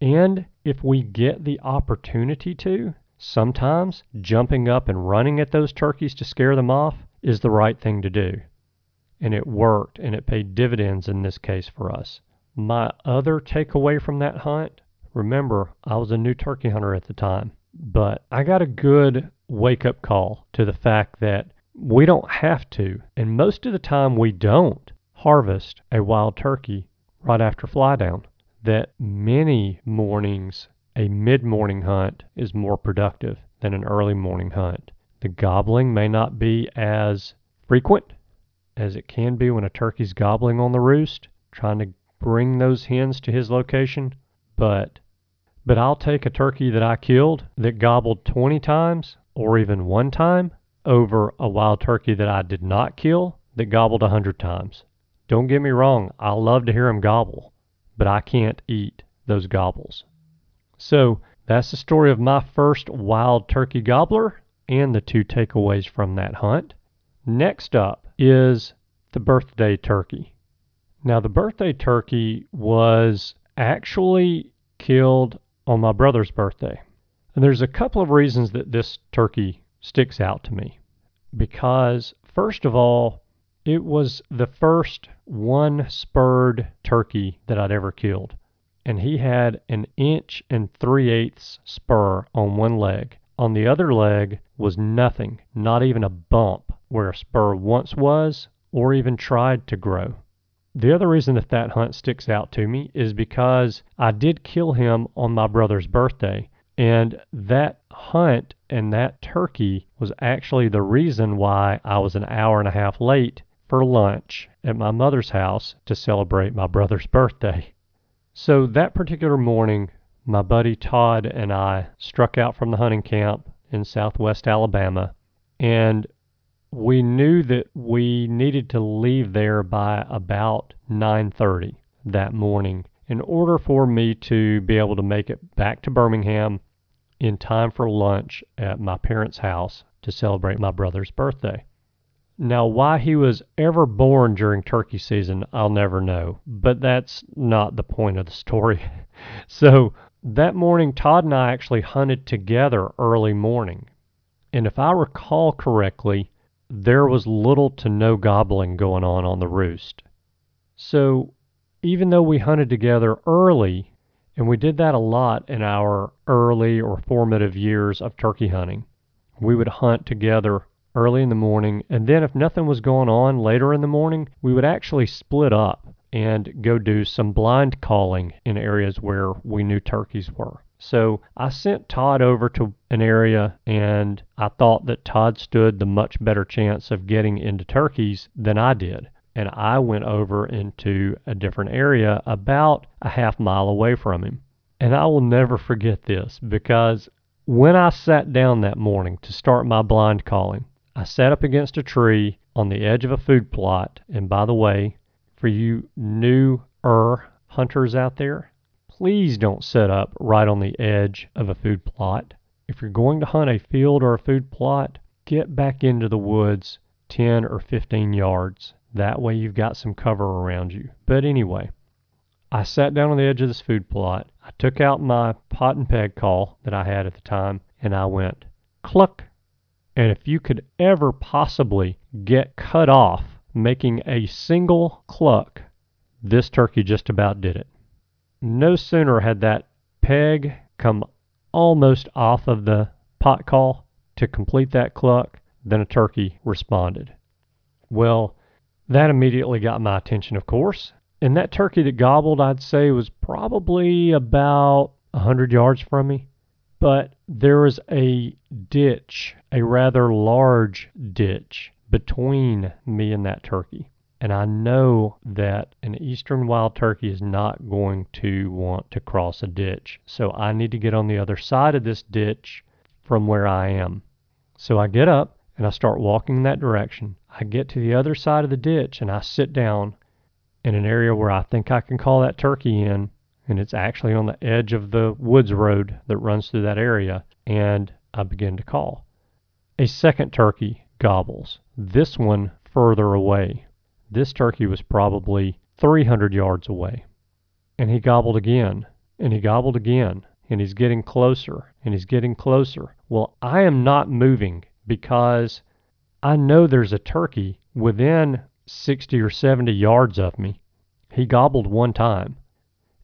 And 0.00 0.46
if 0.64 0.82
we 0.82 1.02
get 1.02 1.44
the 1.44 1.60
opportunity 1.60 2.54
to, 2.56 2.94
Sometimes 3.16 4.02
jumping 4.20 4.68
up 4.68 4.88
and 4.88 5.08
running 5.08 5.38
at 5.38 5.52
those 5.52 5.72
turkeys 5.72 6.14
to 6.16 6.24
scare 6.24 6.56
them 6.56 6.70
off 6.70 7.06
is 7.22 7.40
the 7.40 7.50
right 7.50 7.78
thing 7.78 8.02
to 8.02 8.10
do. 8.10 8.40
And 9.20 9.32
it 9.32 9.46
worked 9.46 9.98
and 9.98 10.14
it 10.14 10.26
paid 10.26 10.54
dividends 10.54 11.08
in 11.08 11.22
this 11.22 11.38
case 11.38 11.68
for 11.68 11.92
us. 11.92 12.20
My 12.56 12.90
other 13.04 13.40
takeaway 13.40 14.00
from 14.00 14.18
that 14.18 14.38
hunt 14.38 14.80
remember, 15.12 15.70
I 15.84 15.96
was 15.96 16.10
a 16.10 16.18
new 16.18 16.34
turkey 16.34 16.70
hunter 16.70 16.94
at 16.94 17.04
the 17.04 17.14
time, 17.14 17.52
but 17.72 18.24
I 18.30 18.42
got 18.42 18.62
a 18.62 18.66
good 18.66 19.30
wake 19.48 19.84
up 19.84 20.02
call 20.02 20.46
to 20.52 20.64
the 20.64 20.72
fact 20.72 21.20
that 21.20 21.52
we 21.74 22.06
don't 22.06 22.30
have 22.30 22.68
to, 22.70 23.00
and 23.16 23.36
most 23.36 23.64
of 23.66 23.72
the 23.72 23.78
time 23.78 24.16
we 24.16 24.32
don't, 24.32 24.92
harvest 25.12 25.82
a 25.90 26.02
wild 26.02 26.36
turkey 26.36 26.88
right 27.22 27.40
after 27.40 27.66
fly 27.66 27.96
down. 27.96 28.26
That 28.62 28.92
many 28.98 29.80
mornings 29.84 30.68
a 30.96 31.08
mid 31.08 31.42
morning 31.42 31.82
hunt 31.82 32.22
is 32.36 32.54
more 32.54 32.76
productive 32.76 33.36
than 33.60 33.74
an 33.74 33.82
early 33.82 34.14
morning 34.14 34.52
hunt. 34.52 34.92
The 35.18 35.28
gobbling 35.28 35.92
may 35.92 36.06
not 36.06 36.38
be 36.38 36.68
as 36.76 37.34
frequent 37.66 38.12
as 38.76 38.94
it 38.94 39.08
can 39.08 39.34
be 39.34 39.50
when 39.50 39.64
a 39.64 39.70
turkey's 39.70 40.12
gobbling 40.12 40.60
on 40.60 40.70
the 40.70 40.78
roost, 40.78 41.26
trying 41.50 41.80
to 41.80 41.92
bring 42.20 42.58
those 42.58 42.84
hens 42.84 43.20
to 43.22 43.32
his 43.32 43.50
location, 43.50 44.14
but 44.56 45.00
but 45.66 45.78
I'll 45.78 45.96
take 45.96 46.26
a 46.26 46.30
turkey 46.30 46.70
that 46.70 46.82
I 46.82 46.94
killed 46.94 47.44
that 47.56 47.80
gobbled 47.80 48.24
20 48.24 48.60
times 48.60 49.16
or 49.34 49.58
even 49.58 49.86
one 49.86 50.12
time 50.12 50.52
over 50.84 51.34
a 51.40 51.48
wild 51.48 51.80
turkey 51.80 52.14
that 52.14 52.28
I 52.28 52.42
did 52.42 52.62
not 52.62 52.96
kill 52.96 53.38
that 53.56 53.66
gobbled 53.66 54.02
a 54.02 54.06
100 54.06 54.38
times. 54.38 54.84
Don't 55.26 55.48
get 55.48 55.60
me 55.60 55.70
wrong, 55.70 56.12
I 56.20 56.30
love 56.32 56.66
to 56.66 56.72
hear 56.72 56.86
him 56.86 57.00
gobble, 57.00 57.52
but 57.96 58.06
I 58.06 58.20
can't 58.20 58.62
eat 58.68 59.02
those 59.26 59.48
gobbles. 59.48 60.04
So 60.78 61.20
that's 61.46 61.70
the 61.70 61.76
story 61.76 62.10
of 62.10 62.18
my 62.18 62.40
first 62.40 62.88
wild 62.88 63.48
turkey 63.48 63.80
gobbler 63.80 64.42
and 64.68 64.94
the 64.94 65.00
two 65.00 65.24
takeaways 65.24 65.88
from 65.88 66.14
that 66.16 66.34
hunt. 66.34 66.74
Next 67.26 67.76
up 67.76 68.06
is 68.18 68.74
the 69.12 69.20
birthday 69.20 69.76
turkey. 69.76 70.34
Now, 71.04 71.20
the 71.20 71.28
birthday 71.28 71.72
turkey 71.72 72.46
was 72.52 73.34
actually 73.56 74.50
killed 74.78 75.38
on 75.66 75.80
my 75.80 75.92
brother's 75.92 76.30
birthday. 76.30 76.80
And 77.34 77.44
there's 77.44 77.62
a 77.62 77.66
couple 77.66 78.00
of 78.00 78.10
reasons 78.10 78.52
that 78.52 78.72
this 78.72 78.98
turkey 79.12 79.62
sticks 79.80 80.20
out 80.20 80.44
to 80.44 80.54
me. 80.54 80.78
Because, 81.36 82.14
first 82.22 82.64
of 82.64 82.74
all, 82.74 83.22
it 83.64 83.84
was 83.84 84.22
the 84.30 84.46
first 84.46 85.08
one 85.24 85.86
spurred 85.88 86.68
turkey 86.82 87.38
that 87.46 87.58
I'd 87.58 87.72
ever 87.72 87.92
killed. 87.92 88.34
And 88.86 89.00
he 89.00 89.16
had 89.18 89.60
an 89.68 89.86
inch 89.96 90.42
and 90.50 90.72
three 90.74 91.10
eighths 91.10 91.58
spur 91.64 92.26
on 92.34 92.56
one 92.56 92.76
leg. 92.76 93.16
On 93.38 93.52
the 93.52 93.66
other 93.66 93.92
leg 93.92 94.40
was 94.56 94.78
nothing, 94.78 95.40
not 95.54 95.82
even 95.82 96.04
a 96.04 96.08
bump 96.08 96.72
where 96.88 97.10
a 97.10 97.16
spur 97.16 97.54
once 97.54 97.96
was 97.96 98.48
or 98.70 98.94
even 98.94 99.16
tried 99.16 99.66
to 99.66 99.76
grow. 99.76 100.14
The 100.74 100.92
other 100.92 101.08
reason 101.08 101.36
that 101.36 101.48
that 101.50 101.70
hunt 101.70 101.94
sticks 101.94 102.28
out 102.28 102.50
to 102.52 102.66
me 102.66 102.90
is 102.94 103.12
because 103.12 103.82
I 103.98 104.10
did 104.10 104.42
kill 104.42 104.72
him 104.72 105.08
on 105.16 105.32
my 105.32 105.46
brother's 105.46 105.86
birthday. 105.86 106.48
And 106.76 107.20
that 107.32 107.80
hunt 107.92 108.54
and 108.68 108.92
that 108.92 109.22
turkey 109.22 109.86
was 109.98 110.12
actually 110.20 110.68
the 110.68 110.82
reason 110.82 111.36
why 111.36 111.80
I 111.84 111.98
was 111.98 112.16
an 112.16 112.24
hour 112.24 112.58
and 112.58 112.68
a 112.68 112.72
half 112.72 113.00
late 113.00 113.42
for 113.68 113.84
lunch 113.84 114.48
at 114.62 114.76
my 114.76 114.90
mother's 114.90 115.30
house 115.30 115.74
to 115.86 115.94
celebrate 115.94 116.54
my 116.54 116.66
brother's 116.66 117.06
birthday. 117.06 117.73
So 118.36 118.66
that 118.66 118.94
particular 118.94 119.36
morning, 119.36 119.90
my 120.26 120.42
buddy 120.42 120.74
Todd 120.74 121.24
and 121.24 121.52
I 121.52 121.86
struck 121.98 122.36
out 122.36 122.56
from 122.56 122.72
the 122.72 122.76
hunting 122.78 123.00
camp 123.00 123.48
in 123.70 123.84
southwest 123.84 124.48
Alabama, 124.48 125.14
and 125.60 126.04
we 126.72 127.00
knew 127.00 127.44
that 127.44 127.68
we 127.74 128.26
needed 128.26 128.68
to 128.70 128.80
leave 128.80 129.34
there 129.34 129.62
by 129.62 130.04
about 130.10 130.74
9:30 130.90 131.76
that 132.06 132.34
morning 132.34 132.86
in 133.06 133.20
order 133.20 133.56
for 133.56 133.86
me 133.86 134.16
to 134.16 134.60
be 134.62 134.78
able 134.78 134.96
to 134.96 135.02
make 135.04 135.30
it 135.30 135.54
back 135.54 135.80
to 135.82 135.90
Birmingham 135.92 136.58
in 137.20 137.38
time 137.38 137.70
for 137.70 137.88
lunch 137.88 138.42
at 138.58 138.80
my 138.80 138.98
parents' 138.98 139.38
house 139.38 139.84
to 140.02 140.10
celebrate 140.10 140.58
my 140.58 140.72
brother's 140.72 141.12
birthday. 141.12 141.64
Now, 142.36 142.66
why 142.66 142.98
he 142.98 143.14
was 143.14 143.44
ever 143.56 143.86
born 143.86 144.34
during 144.34 144.62
turkey 144.62 144.98
season, 144.98 145.44
I'll 145.52 145.70
never 145.70 146.00
know, 146.00 146.40
but 146.44 146.80
that's 146.80 147.22
not 147.36 147.76
the 147.76 147.84
point 147.84 148.18
of 148.18 148.26
the 148.26 148.32
story. 148.32 148.82
so, 149.46 149.92
that 150.24 150.56
morning, 150.56 150.92
Todd 150.92 151.22
and 151.22 151.32
I 151.32 151.52
actually 151.52 151.82
hunted 151.82 152.26
together 152.26 152.90
early 152.98 153.34
morning. 153.34 153.86
And 154.52 154.66
if 154.66 154.80
I 154.80 154.90
recall 154.90 155.52
correctly, 155.52 156.32
there 156.68 157.06
was 157.06 157.26
little 157.26 157.70
to 157.70 157.88
no 157.88 158.16
gobbling 158.16 158.76
going 158.76 159.04
on 159.04 159.24
on 159.24 159.38
the 159.38 159.46
roost. 159.46 160.02
So, 160.74 161.34
even 161.82 162.10
though 162.10 162.22
we 162.22 162.38
hunted 162.38 162.68
together 162.68 163.16
early, 163.28 163.92
and 164.36 164.48
we 164.48 164.56
did 164.56 164.76
that 164.78 164.94
a 164.94 164.98
lot 164.98 165.48
in 165.48 165.62
our 165.62 166.12
early 166.26 166.80
or 166.80 166.98
formative 167.06 167.54
years 167.54 168.00
of 168.00 168.16
turkey 168.16 168.48
hunting, 168.48 168.86
we 169.40 169.54
would 169.54 169.68
hunt 169.68 170.04
together 170.04 170.62
early 170.94 171.22
in 171.22 171.28
the 171.28 171.34
morning, 171.34 171.82
and 171.90 172.06
then 172.06 172.22
if 172.22 172.34
nothing 172.34 172.66
was 172.66 172.80
going 172.80 173.08
on 173.08 173.38
later 173.38 173.74
in 173.74 173.80
the 173.80 173.86
morning, 173.86 174.28
we 174.42 174.52
would 174.52 174.64
actually 174.64 175.06
split 175.06 175.52
up 175.52 175.86
and 176.12 176.62
go 176.62 176.78
do 176.78 177.04
some 177.04 177.32
blind 177.32 177.80
calling 177.80 178.32
in 178.44 178.56
areas 178.56 179.00
where 179.00 179.32
we 179.42 179.64
knew 179.64 179.80
turkeys 179.80 180.30
were. 180.30 180.62
So 180.78 181.20
I 181.36 181.48
sent 181.48 181.88
Todd 181.88 182.22
over 182.22 182.48
to 182.50 182.74
an 182.90 183.02
area, 183.02 183.58
and 183.66 184.22
I 184.38 184.48
thought 184.48 184.86
that 184.86 185.04
Todd 185.04 185.38
stood 185.38 185.78
the 185.78 185.86
much 185.86 186.22
better 186.22 186.44
chance 186.44 186.90
of 186.90 187.06
getting 187.06 187.38
into 187.38 187.64
turkeys 187.64 188.28
than 188.36 188.58
I 188.58 188.74
did. 188.74 189.08
And 189.34 189.48
I 189.52 189.80
went 189.80 190.04
over 190.04 190.46
into 190.46 191.16
a 191.26 191.34
different 191.34 191.72
area 191.72 192.22
about 192.26 192.86
a 193.02 193.08
half 193.08 193.40
mile 193.40 193.68
away 193.68 193.96
from 193.96 194.22
him. 194.22 194.42
And 194.78 194.94
I 194.94 195.06
will 195.06 195.20
never 195.20 195.58
forget 195.58 196.02
this 196.02 196.38
because 196.38 197.08
when 197.46 197.74
I 197.74 197.90
sat 197.90 198.32
down 198.32 198.60
that 198.60 198.78
morning 198.78 199.18
to 199.22 199.32
start 199.32 199.66
my 199.66 199.82
blind 199.82 200.24
calling, 200.24 200.66
I 200.96 201.02
sat 201.02 201.32
up 201.32 201.42
against 201.42 201.76
a 201.76 201.82
tree 201.82 202.38
on 202.54 202.68
the 202.68 202.84
edge 202.84 203.04
of 203.04 203.10
a 203.10 203.16
food 203.16 203.50
plot. 203.50 203.98
And 204.08 204.28
by 204.28 204.44
the 204.44 204.54
way, 204.54 204.96
for 205.34 205.48
you 205.48 205.88
new 205.96 206.60
er 206.84 207.32
hunters 207.48 207.96
out 207.96 208.16
there, 208.16 208.52
please 208.88 209.36
don't 209.36 209.64
set 209.64 209.90
up 209.90 210.12
right 210.20 210.46
on 210.46 210.60
the 210.60 210.78
edge 210.78 211.28
of 211.34 211.48
a 211.48 211.54
food 211.54 211.84
plot. 211.84 212.34
If 212.68 212.80
you're 212.80 212.90
going 212.90 213.18
to 213.20 213.26
hunt 213.26 213.50
a 213.50 213.58
field 213.58 214.04
or 214.04 214.14
a 214.14 214.18
food 214.20 214.52
plot, 214.52 214.98
get 215.24 215.56
back 215.56 215.82
into 215.82 216.08
the 216.08 216.16
woods 216.16 216.78
10 217.08 217.44
or 217.44 217.58
15 217.58 218.12
yards. 218.12 218.74
That 218.94 219.20
way 219.20 219.34
you've 219.34 219.54
got 219.54 219.76
some 219.76 219.94
cover 219.94 220.24
around 220.24 220.72
you. 220.72 220.90
But 221.06 221.24
anyway, 221.24 221.70
I 222.52 222.62
sat 222.62 222.94
down 222.94 223.10
on 223.10 223.16
the 223.16 223.24
edge 223.24 223.42
of 223.42 223.48
this 223.48 223.60
food 223.60 223.88
plot. 223.88 224.30
I 224.44 224.50
took 224.58 224.80
out 224.80 225.00
my 225.00 225.34
pot 225.48 225.74
and 225.74 225.88
peg 225.88 226.14
call 226.14 226.58
that 226.62 226.72
I 226.72 226.84
had 226.84 227.04
at 227.04 227.14
the 227.14 227.20
time 227.22 227.62
and 227.82 227.96
I 227.96 228.06
went 228.06 228.44
cluck. 228.82 229.24
And 229.96 230.10
if 230.10 230.26
you 230.26 230.40
could 230.40 230.64
ever 230.78 231.12
possibly 231.12 231.98
get 232.24 232.56
cut 232.56 232.88
off 232.88 233.24
making 233.54 234.02
a 234.06 234.26
single 234.26 235.04
cluck, 235.06 235.62
this 236.22 236.50
turkey 236.50 236.82
just 236.82 237.08
about 237.08 237.40
did 237.40 237.56
it. 237.56 237.68
No 238.40 238.74
sooner 238.76 239.20
had 239.20 239.40
that 239.40 239.68
peg 240.00 240.54
come 240.78 241.04
almost 241.52 242.08
off 242.14 242.48
of 242.48 242.64
the 242.64 242.90
pot 243.20 243.46
call 243.46 243.86
to 244.16 244.26
complete 244.26 244.72
that 244.72 244.94
cluck 244.94 245.40
than 245.64 245.80
a 245.80 245.86
turkey 245.86 246.38
responded. 246.44 247.12
Well, 247.88 248.36
that 248.88 249.10
immediately 249.10 249.60
got 249.60 249.80
my 249.80 249.98
attention, 249.98 250.36
of 250.36 250.46
course. 250.46 250.92
And 251.22 251.36
that 251.36 251.52
turkey 251.52 251.82
that 251.84 251.96
gobbled, 251.96 252.40
I'd 252.40 252.60
say, 252.60 252.90
was 252.90 253.08
probably 253.08 254.10
about 254.10 254.92
a 255.14 255.18
100 255.18 255.52
yards 255.52 255.80
from 255.80 256.08
me. 256.08 256.28
But 256.84 257.14
there 257.26 257.62
was 257.62 257.80
a 257.90 258.36
ditch, 258.68 259.34
a 259.50 259.62
rather 259.62 260.12
large 260.12 260.90
ditch, 261.14 261.72
between 261.88 262.74
me 262.84 263.10
and 263.14 263.24
that 263.24 263.42
turkey. 263.42 263.88
And 264.20 264.30
I 264.30 264.44
know 264.44 265.16
that 265.24 265.74
an 265.82 265.94
eastern 265.94 266.46
wild 266.46 266.76
turkey 266.76 267.08
is 267.08 267.22
not 267.22 267.70
going 267.70 268.06
to 268.20 268.50
want 268.50 268.90
to 268.90 269.00
cross 269.00 269.42
a 269.42 269.46
ditch. 269.46 269.98
So 270.04 270.30
I 270.32 270.52
need 270.52 270.72
to 270.72 270.78
get 270.78 270.92
on 270.92 271.06
the 271.06 271.16
other 271.16 271.38
side 271.38 271.74
of 271.74 271.84
this 271.84 272.02
ditch 272.02 272.62
from 273.02 273.26
where 273.26 273.46
I 273.46 273.68
am. 273.68 274.02
So 274.58 274.78
I 274.78 274.86
get 274.88 275.08
up 275.08 275.38
and 275.56 275.66
I 275.66 275.70
start 275.70 275.98
walking 275.98 276.36
in 276.36 276.42
that 276.42 276.60
direction. 276.60 277.16
I 277.30 277.44
get 277.44 277.70
to 277.70 277.80
the 277.80 277.94
other 277.94 278.14
side 278.14 278.44
of 278.44 278.50
the 278.50 278.58
ditch 278.58 279.00
and 279.00 279.10
I 279.10 279.20
sit 279.20 279.54
down 279.54 279.96
in 280.62 280.74
an 280.74 280.84
area 280.84 281.16
where 281.16 281.30
I 281.30 281.44
think 281.44 281.70
I 281.70 281.80
can 281.80 281.96
call 281.96 282.20
that 282.20 282.36
turkey 282.36 282.82
in. 282.82 283.08
And 283.46 283.58
it's 283.58 283.74
actually 283.74 284.14
on 284.14 284.26
the 284.26 284.42
edge 284.42 284.72
of 284.72 284.90
the 284.90 285.14
woods 285.18 285.52
road 285.52 285.98
that 286.06 286.16
runs 286.16 286.48
through 286.48 286.62
that 286.62 286.78
area. 286.78 287.24
And 287.46 287.92
I 288.14 288.22
begin 288.22 288.56
to 288.56 288.62
call. 288.62 289.04
A 289.78 289.86
second 289.86 290.32
turkey 290.32 290.86
gobbles, 290.98 291.58
this 291.76 292.16
one 292.16 292.52
further 292.64 293.12
away. 293.12 293.66
This 294.10 294.32
turkey 294.32 294.66
was 294.66 294.82
probably 294.82 295.58
300 295.78 296.32
yards 296.32 296.68
away. 296.68 297.04
And 297.78 297.90
he 297.90 297.98
gobbled 297.98 298.36
again, 298.36 298.86
and 299.18 299.32
he 299.32 299.40
gobbled 299.40 299.76
again, 299.76 300.24
and 300.48 300.60
he's 300.60 300.74
getting 300.74 301.02
closer, 301.02 301.74
and 301.84 301.92
he's 301.92 302.04
getting 302.04 302.34
closer. 302.34 302.94
Well, 303.08 303.36
I 303.42 303.62
am 303.62 303.82
not 303.82 304.08
moving 304.08 304.64
because 304.86 305.62
I 306.22 306.36
know 306.36 306.66
there's 306.66 306.92
a 306.92 306.98
turkey 306.98 307.58
within 307.74 308.40
60 308.66 309.20
or 309.20 309.30
70 309.30 309.72
yards 309.72 310.18
of 310.18 310.38
me. 310.38 310.60
He 311.10 311.26
gobbled 311.26 311.66
one 311.66 311.92
time, 311.92 312.36